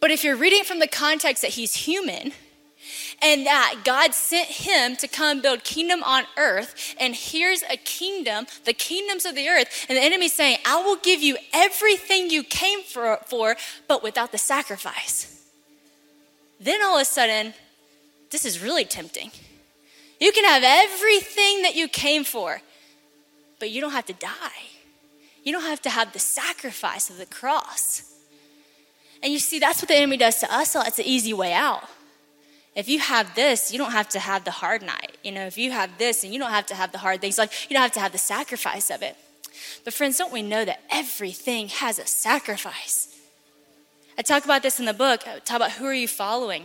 But 0.00 0.10
if 0.10 0.24
you're 0.24 0.36
reading 0.36 0.60
it 0.60 0.66
from 0.66 0.78
the 0.78 0.88
context 0.88 1.42
that 1.42 1.52
he's 1.52 1.74
human, 1.74 2.32
and 3.22 3.46
that 3.46 3.80
God 3.84 4.14
sent 4.14 4.48
him 4.48 4.96
to 4.96 5.08
come 5.08 5.40
build 5.40 5.64
kingdom 5.64 6.02
on 6.02 6.24
earth. 6.36 6.94
And 7.00 7.14
here's 7.14 7.62
a 7.64 7.76
kingdom, 7.76 8.46
the 8.64 8.72
kingdoms 8.72 9.24
of 9.24 9.34
the 9.34 9.48
earth. 9.48 9.86
And 9.88 9.96
the 9.96 10.02
enemy's 10.02 10.34
saying, 10.34 10.58
I 10.66 10.82
will 10.82 10.96
give 10.96 11.22
you 11.22 11.36
everything 11.52 12.30
you 12.30 12.42
came 12.42 12.82
for, 12.82 13.18
for 13.26 13.56
but 13.88 14.02
without 14.02 14.32
the 14.32 14.38
sacrifice. 14.38 15.44
Then 16.60 16.82
all 16.82 16.96
of 16.96 17.02
a 17.02 17.04
sudden, 17.04 17.54
this 18.30 18.44
is 18.44 18.62
really 18.62 18.84
tempting. 18.84 19.30
You 20.20 20.32
can 20.32 20.44
have 20.44 20.62
everything 20.64 21.62
that 21.62 21.74
you 21.74 21.88
came 21.88 22.24
for, 22.24 22.60
but 23.58 23.70
you 23.70 23.80
don't 23.80 23.92
have 23.92 24.06
to 24.06 24.14
die. 24.14 24.70
You 25.42 25.52
don't 25.52 25.62
have 25.62 25.82
to 25.82 25.90
have 25.90 26.12
the 26.12 26.18
sacrifice 26.18 27.08
of 27.08 27.18
the 27.18 27.26
cross. 27.26 28.14
And 29.22 29.32
you 29.32 29.38
see, 29.38 29.58
that's 29.58 29.80
what 29.80 29.88
the 29.88 29.96
enemy 29.96 30.16
does 30.16 30.40
to 30.40 30.54
us. 30.54 30.70
So 30.70 30.82
it's 30.82 30.98
an 30.98 31.04
easy 31.04 31.32
way 31.32 31.52
out 31.52 31.84
if 32.76 32.90
you 32.90 32.98
have 33.00 33.34
this, 33.34 33.72
you 33.72 33.78
don't 33.78 33.92
have 33.92 34.08
to 34.10 34.18
have 34.18 34.44
the 34.44 34.50
hard 34.50 34.82
night. 34.82 35.16
You 35.24 35.32
know, 35.32 35.46
if 35.46 35.56
you 35.56 35.70
have 35.70 35.96
this 35.96 36.22
and 36.22 36.32
you 36.32 36.38
don't 36.38 36.50
have 36.50 36.66
to 36.66 36.74
have 36.74 36.92
the 36.92 36.98
hard 36.98 37.22
things, 37.22 37.38
like 37.38 37.50
you 37.70 37.74
don't 37.74 37.82
have 37.82 37.92
to 37.92 38.00
have 38.00 38.12
the 38.12 38.18
sacrifice 38.18 38.90
of 38.90 39.02
it. 39.02 39.16
But, 39.82 39.94
friends, 39.94 40.18
don't 40.18 40.32
we 40.32 40.42
know 40.42 40.62
that 40.62 40.82
everything 40.90 41.68
has 41.68 41.98
a 41.98 42.06
sacrifice? 42.06 43.08
I 44.18 44.22
talk 44.22 44.44
about 44.44 44.62
this 44.62 44.78
in 44.78 44.84
the 44.84 44.92
book. 44.92 45.26
I 45.26 45.38
talk 45.38 45.56
about 45.56 45.72
who 45.72 45.86
are 45.86 45.94
you 45.94 46.06
following? 46.06 46.64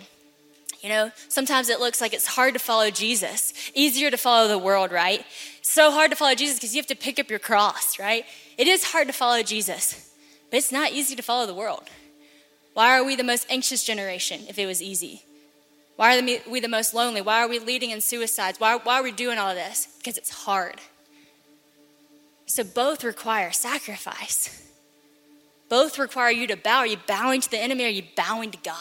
You 0.82 0.90
know, 0.90 1.12
sometimes 1.30 1.70
it 1.70 1.80
looks 1.80 2.02
like 2.02 2.14
it's 2.14 2.28
hard 2.28 2.56
to 2.56 2.60
follow 2.60 2.90
Jesus, 2.90 3.54
easier 3.74 4.12
to 4.12 4.18
follow 4.18 4.50
the 4.50 4.58
world, 4.58 4.92
right? 4.92 5.24
So 5.62 5.92
hard 5.92 6.12
to 6.12 6.18
follow 6.18 6.36
Jesus 6.36 6.58
because 6.58 6.76
you 6.76 6.80
have 6.80 6.88
to 6.88 6.96
pick 6.96 7.20
up 7.20 7.30
your 7.30 7.40
cross, 7.40 8.00
right? 8.00 8.26
It 8.58 8.68
is 8.68 8.84
hard 8.86 9.08
to 9.08 9.14
follow 9.14 9.44
Jesus, 9.44 10.12
but 10.50 10.58
it's 10.58 10.72
not 10.72 10.92
easy 10.92 11.16
to 11.16 11.22
follow 11.22 11.46
the 11.46 11.54
world. 11.54 11.84
Why 12.74 12.98
are 12.98 13.04
we 13.04 13.16
the 13.16 13.24
most 13.24 13.46
anxious 13.50 13.84
generation 13.84 14.42
if 14.50 14.58
it 14.58 14.66
was 14.66 14.82
easy? 14.82 15.24
Why 15.96 16.18
are 16.18 16.40
we 16.50 16.60
the 16.60 16.68
most 16.68 16.94
lonely? 16.94 17.22
Why 17.22 17.44
are 17.44 17.48
we 17.48 17.60
leading 17.60 17.92
in 17.92 18.02
suicides? 18.02 18.60
Why, 18.60 18.76
why 18.76 19.00
are 19.00 19.04
we 19.04 19.12
doing 19.12 19.38
all 19.38 19.54
this? 19.54 19.88
Because 19.98 20.18
it's 20.18 20.32
hard. 20.32 20.82
So 22.46 22.64
both 22.64 23.04
require 23.04 23.52
sacrifice. 23.52 24.68
Both 25.70 25.98
require 26.00 26.32
you 26.32 26.48
to 26.48 26.58
bow. 26.58 26.80
Are 26.80 26.88
you 26.88 26.98
bowing 27.08 27.40
to 27.40 27.50
the 27.50 27.58
enemy 27.58 27.86
are 27.86 27.90
you 27.90 28.04
bowing 28.16 28.52
to 28.52 28.58
God? 28.58 28.76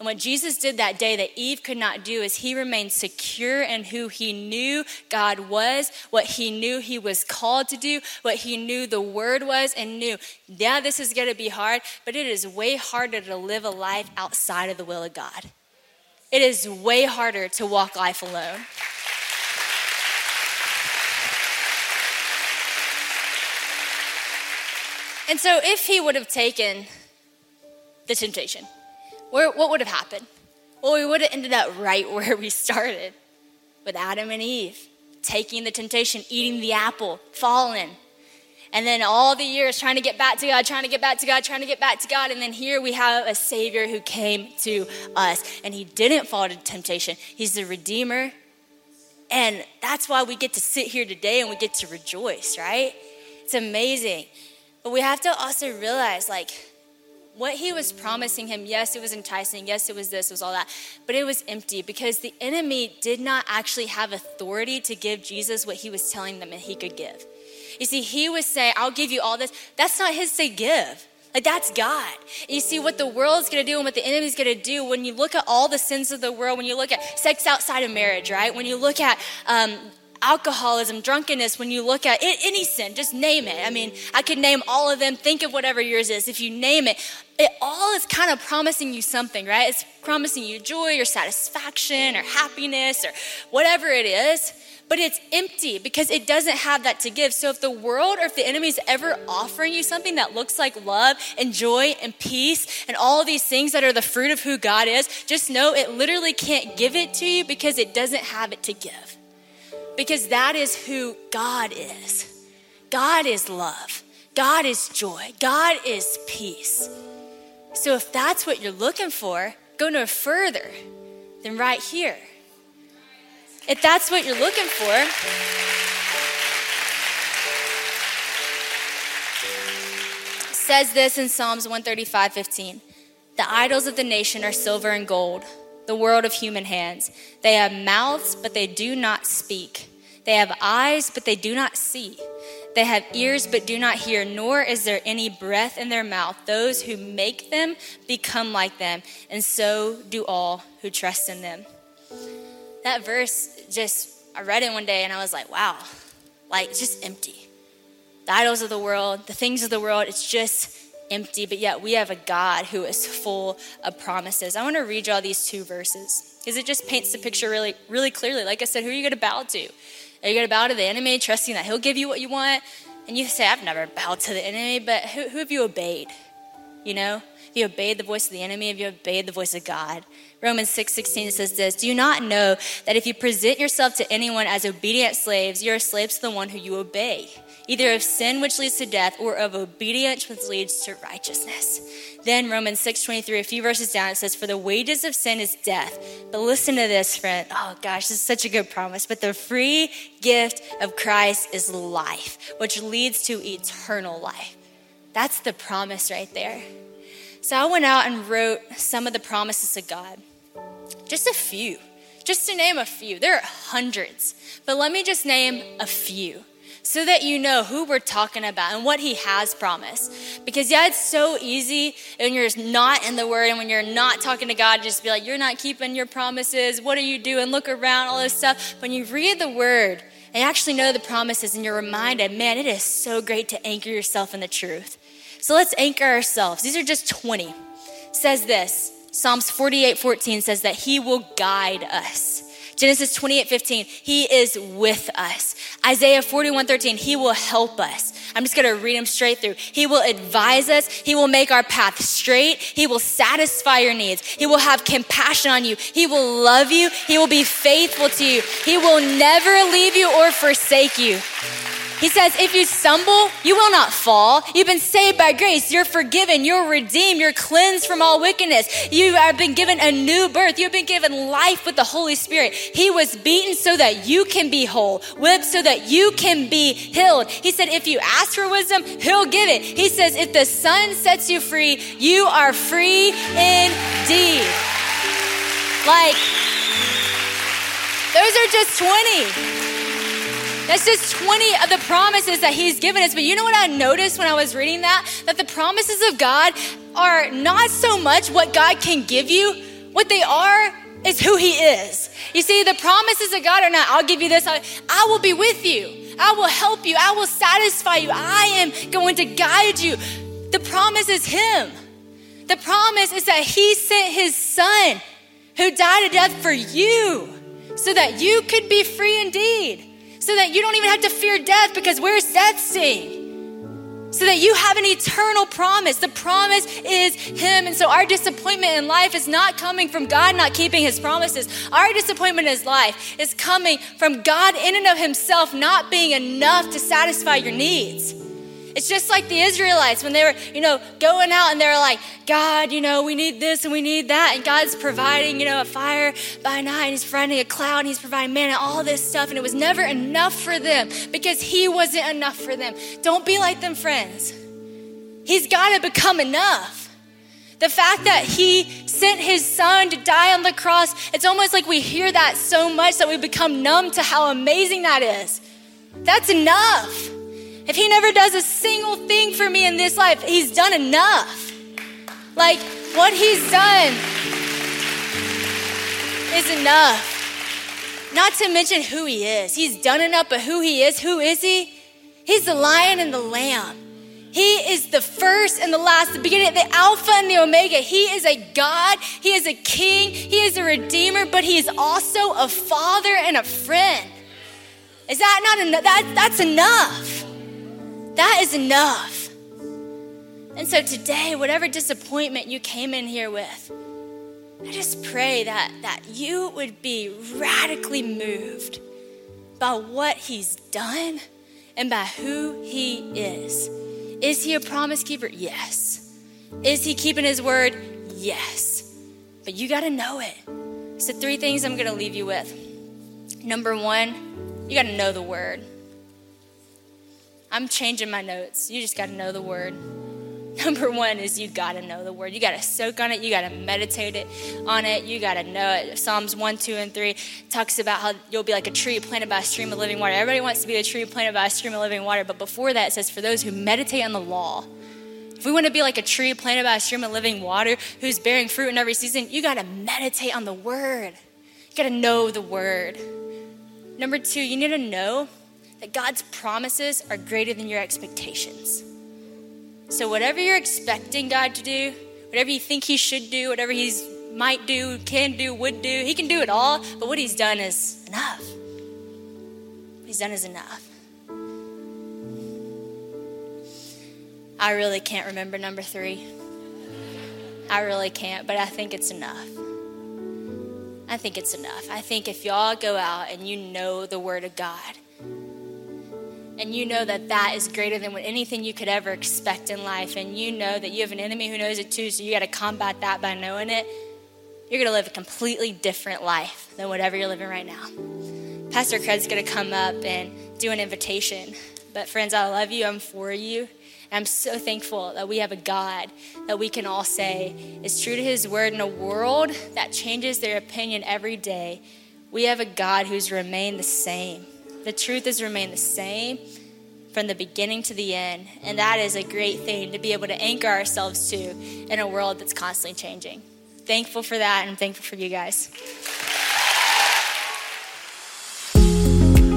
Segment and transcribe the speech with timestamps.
[0.00, 3.62] And what Jesus did that day that Eve could not do is he remained secure
[3.62, 8.36] in who he knew God was, what he knew he was called to do, what
[8.36, 10.16] he knew the word was, and knew,
[10.46, 13.70] yeah, this is going to be hard, but it is way harder to live a
[13.70, 15.50] life outside of the will of God.
[16.32, 18.60] It is way harder to walk life alone.
[25.28, 26.86] And so, if he would have taken
[28.06, 28.64] the temptation,
[29.30, 30.26] where, what would have happened?
[30.82, 33.12] Well, we would have ended up right where we started
[33.84, 34.88] with Adam and Eve,
[35.22, 37.90] taking the temptation, eating the apple, falling.
[38.72, 41.18] And then all the years trying to get back to God, trying to get back
[41.18, 42.30] to God, trying to get back to God.
[42.30, 46.48] And then here we have a Savior who came to us and he didn't fall
[46.48, 47.16] to temptation.
[47.18, 48.32] He's the Redeemer.
[49.30, 52.94] And that's why we get to sit here today and we get to rejoice, right?
[53.42, 54.26] It's amazing.
[54.82, 56.50] But we have to also realize, like,
[57.36, 59.66] what he was promising him, yes, it was enticing.
[59.66, 60.68] Yes, it was this, it was all that.
[61.06, 65.66] But it was empty because the enemy did not actually have authority to give Jesus
[65.66, 67.24] what he was telling them that he could give.
[67.78, 69.52] You see, he was saying, I'll give you all this.
[69.76, 71.06] That's not his say give.
[71.34, 72.16] Like that's God.
[72.48, 75.14] You see what the world's gonna do and what the enemy's gonna do when you
[75.14, 77.90] look at all the sins of the world, when you look at sex outside of
[77.92, 78.52] marriage, right?
[78.52, 79.76] When you look at um,
[80.22, 83.66] alcoholism, drunkenness, when you look at it, any sin, just name it.
[83.66, 85.16] I mean, I could name all of them.
[85.16, 86.28] Think of whatever yours is.
[86.28, 86.98] If you name it,
[87.38, 89.68] it all is kind of promising you something, right?
[89.68, 93.10] It's promising you joy or satisfaction or happiness or
[93.50, 94.52] whatever it is.
[94.88, 97.32] But it's empty because it doesn't have that to give.
[97.32, 100.58] So if the world or if the enemy is ever offering you something that looks
[100.58, 104.40] like love and joy and peace and all these things that are the fruit of
[104.40, 108.24] who God is, just know it literally can't give it to you because it doesn't
[108.24, 109.16] have it to give
[110.00, 112.46] because that is who God is.
[112.88, 114.02] God is love,
[114.34, 116.88] God is joy, God is peace.
[117.74, 120.70] So if that's what you're looking for, go no further
[121.42, 122.16] than right here.
[123.68, 125.04] If that's what you're looking for,
[130.54, 132.80] says this in Psalms 135 15.
[133.36, 135.44] The idols of the nation are silver and gold,
[135.90, 137.10] the world of human hands.
[137.42, 139.88] They have mouths, but they do not speak.
[140.24, 142.16] They have eyes, but they do not see.
[142.76, 146.36] They have ears, but do not hear, nor is there any breath in their mouth.
[146.46, 147.74] Those who make them
[148.06, 151.66] become like them, and so do all who trust in them.
[152.84, 155.76] That verse just, I read it one day and I was like, wow,
[156.48, 157.48] like just empty.
[158.26, 160.70] The idols of the world, the things of the world, it's just
[161.10, 164.56] empty, but yet we have a God who is full of promises.
[164.56, 167.50] I want to read you all these two verses because it just paints the picture
[167.50, 168.44] really, really clearly.
[168.44, 169.68] Like I said, who are you going to bow to?
[170.22, 172.28] Are you going to bow to the enemy, trusting that he'll give you what you
[172.28, 172.62] want?
[173.08, 176.08] And you say, I've never bowed to the enemy, but who, who have you obeyed?
[176.84, 178.68] You know, have you obeyed the voice of the enemy?
[178.68, 180.04] Have you obeyed the voice of God?
[180.42, 184.12] Romans 6 16 says this Do you not know that if you present yourself to
[184.12, 187.30] anyone as obedient slaves, you're slaves to the one who you obey?
[187.70, 191.80] Either of sin which leads to death or of obedience which leads to righteousness.
[192.24, 195.54] Then Romans 6:23, a few verses down, it says, For the wages of sin is
[195.54, 195.96] death.
[196.32, 197.46] But listen to this, friend.
[197.52, 199.06] Oh gosh, this is such a good promise.
[199.06, 204.56] But the free gift of Christ is life, which leads to eternal life.
[205.12, 206.60] That's the promise right there.
[207.40, 210.18] So I went out and wrote some of the promises of God.
[211.06, 211.78] Just a few.
[212.24, 213.20] Just to name a few.
[213.20, 214.34] There are hundreds.
[214.66, 216.44] But let me just name a few
[216.82, 220.44] so that you know who we're talking about and what he has promised.
[220.44, 224.20] Because, yeah, it's so easy when you're not in the word and when you're not
[224.20, 226.80] talking to God, just be like, you're not keeping your promises.
[226.80, 227.50] What are you doing?
[227.50, 228.74] Look around, all this stuff.
[228.80, 230.02] When you read the word
[230.34, 233.90] and actually know the promises and you're reminded, man, it is so great to anchor
[233.90, 234.98] yourself in the truth.
[235.40, 236.62] So let's anchor ourselves.
[236.62, 237.48] These are just 20.
[237.48, 237.54] It
[238.16, 242.44] says this Psalms 48 14 says that he will guide us.
[242.80, 245.54] Genesis 28 15, He is with us.
[245.86, 248.14] Isaiah 41 13, He will help us.
[248.34, 249.56] I'm just gonna read them straight through.
[249.58, 250.88] He will advise us.
[250.88, 252.56] He will make our path straight.
[252.56, 254.24] He will satisfy your needs.
[254.24, 255.76] He will have compassion on you.
[255.76, 256.88] He will love you.
[257.06, 258.40] He will be faithful to you.
[258.64, 261.20] He will never leave you or forsake you.
[262.00, 264.42] He says, if you stumble, you will not fall.
[264.54, 265.70] You've been saved by grace.
[265.70, 266.46] You're forgiven.
[266.46, 267.20] You're redeemed.
[267.20, 268.90] You're cleansed from all wickedness.
[268.90, 270.58] You have been given a new birth.
[270.58, 272.54] You've been given life with the Holy Spirit.
[272.54, 276.72] He was beaten so that you can be whole, whipped so that you can be
[276.72, 277.28] healed.
[277.28, 279.62] He said, if you ask for wisdom, He'll give it.
[279.62, 284.46] He says, if the Son sets you free, you are free indeed.
[285.86, 286.16] Like,
[288.14, 289.59] those are just 20.
[290.70, 293.12] That's just 20 of the promises that He's given us.
[293.12, 295.04] But you know what I noticed when I was reading that?
[295.26, 296.54] That the promises of God
[296.94, 299.52] are not so much what God can give you,
[299.90, 300.72] what they are
[301.04, 302.14] is who He is.
[302.34, 305.32] You see, the promises of God are not, I'll give you this, I will be
[305.32, 309.80] with you, I will help you, I will satisfy you, I am going to guide
[309.80, 309.96] you.
[310.52, 311.72] The promise is Him.
[312.46, 315.00] The promise is that He sent His Son
[315.56, 317.28] who died a death for you
[317.74, 319.88] so that you could be free indeed
[320.20, 323.16] so that you don't even have to fear death because where's death sting?
[324.12, 325.96] So that you have an eternal promise.
[325.96, 327.66] The promise is Him.
[327.66, 331.48] And so our disappointment in life is not coming from God not keeping His promises.
[331.72, 336.70] Our disappointment in life is coming from God in and of Himself not being enough
[336.72, 338.19] to satisfy your needs.
[338.76, 341.72] It's just like the Israelites when they were, you know, going out and they were
[341.72, 344.34] like, God, you know, we need this and we need that.
[344.36, 346.84] And God's providing, you know, a fire by night.
[346.84, 349.28] And he's providing a cloud and he's providing manna, all this stuff.
[349.28, 352.74] And it was never enough for them because he wasn't enough for them.
[353.02, 354.32] Don't be like them, friends.
[355.24, 356.88] He's got to become enough.
[357.58, 361.66] The fact that he sent his son to die on the cross, it's almost like
[361.66, 365.42] we hear that so much that we become numb to how amazing that is.
[366.04, 367.19] That's enough.
[367.70, 371.52] If he never does a single thing for me in this life, he's done enough.
[372.34, 372.58] Like
[372.96, 373.92] what he's done
[376.34, 378.10] is enough.
[378.12, 379.54] Not to mention who he is.
[379.54, 381.72] He's done enough, but who he is, who is he?
[382.24, 383.76] He's the lion and the lamb.
[384.32, 387.76] He is the first and the last, the beginning, the Alpha and the Omega.
[387.76, 391.70] He is a God, He is a King, He is a Redeemer, but He is
[391.78, 394.10] also a Father and a friend.
[395.08, 395.82] Is that not enough?
[395.84, 397.09] That, that's enough.
[398.14, 399.28] That is enough.
[400.56, 403.72] And so today, whatever disappointment you came in here with,
[404.62, 408.80] I just pray that, that you would be radically moved
[409.58, 411.20] by what he's done
[411.76, 413.68] and by who he is.
[414.20, 415.28] Is he a promise keeper?
[415.28, 416.14] Yes.
[416.62, 417.74] Is he keeping his word?
[418.16, 418.94] Yes.
[419.44, 420.36] But you got to know it.
[421.00, 422.54] So, three things I'm going to leave you with.
[423.42, 425.64] Number one, you got to know the word.
[427.50, 428.70] I'm changing my notes.
[428.70, 429.74] You just got to know the word.
[430.64, 432.32] Number one is you got to know the word.
[432.32, 433.22] You got to soak on it.
[433.22, 434.26] You got to meditate it
[434.66, 435.04] on it.
[435.04, 435.98] You got to know it.
[435.98, 437.14] Psalms 1, 2, and 3
[437.48, 440.14] talks about how you'll be like a tree planted by a stream of living water.
[440.14, 442.24] Everybody wants to be a tree planted by a stream of living water.
[442.24, 444.64] But before that, it says, for those who meditate on the law.
[445.36, 447.76] If we want to be like a tree planted by a stream of living water
[448.00, 451.14] who's bearing fruit in every season, you got to meditate on the word.
[451.70, 452.98] You got to know the word.
[453.98, 455.28] Number two, you need to know
[455.80, 458.82] that God's promises are greater than your expectations.
[459.88, 461.92] So, whatever you're expecting God to do,
[462.28, 463.92] whatever you think He should do, whatever He
[464.34, 467.58] might do, can do, would do, He can do it all, but what He's done
[467.58, 468.40] is enough.
[469.98, 470.86] What He's done is enough.
[474.60, 476.24] I really can't remember number three.
[477.70, 479.48] I really can't, but I think it's enough.
[481.08, 481.88] I think it's enough.
[481.90, 484.98] I think if y'all go out and you know the Word of God,
[486.60, 489.82] and you know that that is greater than what anything you could ever expect in
[489.82, 492.30] life, and you know that you have an enemy who knows it too, so you
[492.32, 493.86] got to combat that by knowing it,
[494.70, 497.88] you're going to live a completely different life than whatever you're living right now.
[498.70, 501.54] Pastor Craig's going to come up and do an invitation.
[501.92, 502.84] But, friends, I love you.
[502.86, 503.66] I'm for you.
[504.12, 506.08] I'm so thankful that we have a God
[506.46, 510.38] that we can all say is true to his word in a world that changes
[510.38, 511.82] their opinion every day.
[512.30, 514.46] We have a God who's remained the same.
[514.84, 516.38] The truth has remained the same
[517.12, 518.46] from the beginning to the end.
[518.62, 522.06] And that is a great thing to be able to anchor ourselves to in a
[522.06, 523.42] world that's constantly changing.
[523.84, 525.70] Thankful for that and I'm thankful for you guys.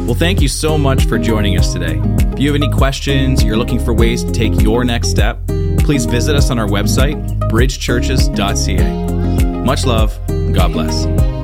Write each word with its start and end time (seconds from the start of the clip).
Well, 0.05 0.15
thank 0.15 0.41
you 0.41 0.47
so 0.47 0.77
much 0.77 1.05
for 1.05 1.17
joining 1.17 1.57
us 1.57 1.71
today. 1.71 1.99
If 2.33 2.39
you 2.39 2.51
have 2.51 2.61
any 2.61 2.71
questions, 2.71 3.43
you're 3.43 3.57
looking 3.57 3.79
for 3.79 3.93
ways 3.93 4.23
to 4.23 4.31
take 4.31 4.59
your 4.61 4.83
next 4.83 5.09
step, 5.09 5.39
please 5.79 6.05
visit 6.05 6.35
us 6.35 6.51
on 6.51 6.59
our 6.59 6.67
website, 6.67 7.15
bridgechurches.ca. 7.49 9.63
Much 9.63 9.85
love. 9.85 10.19
God 10.53 10.73
bless. 10.73 11.42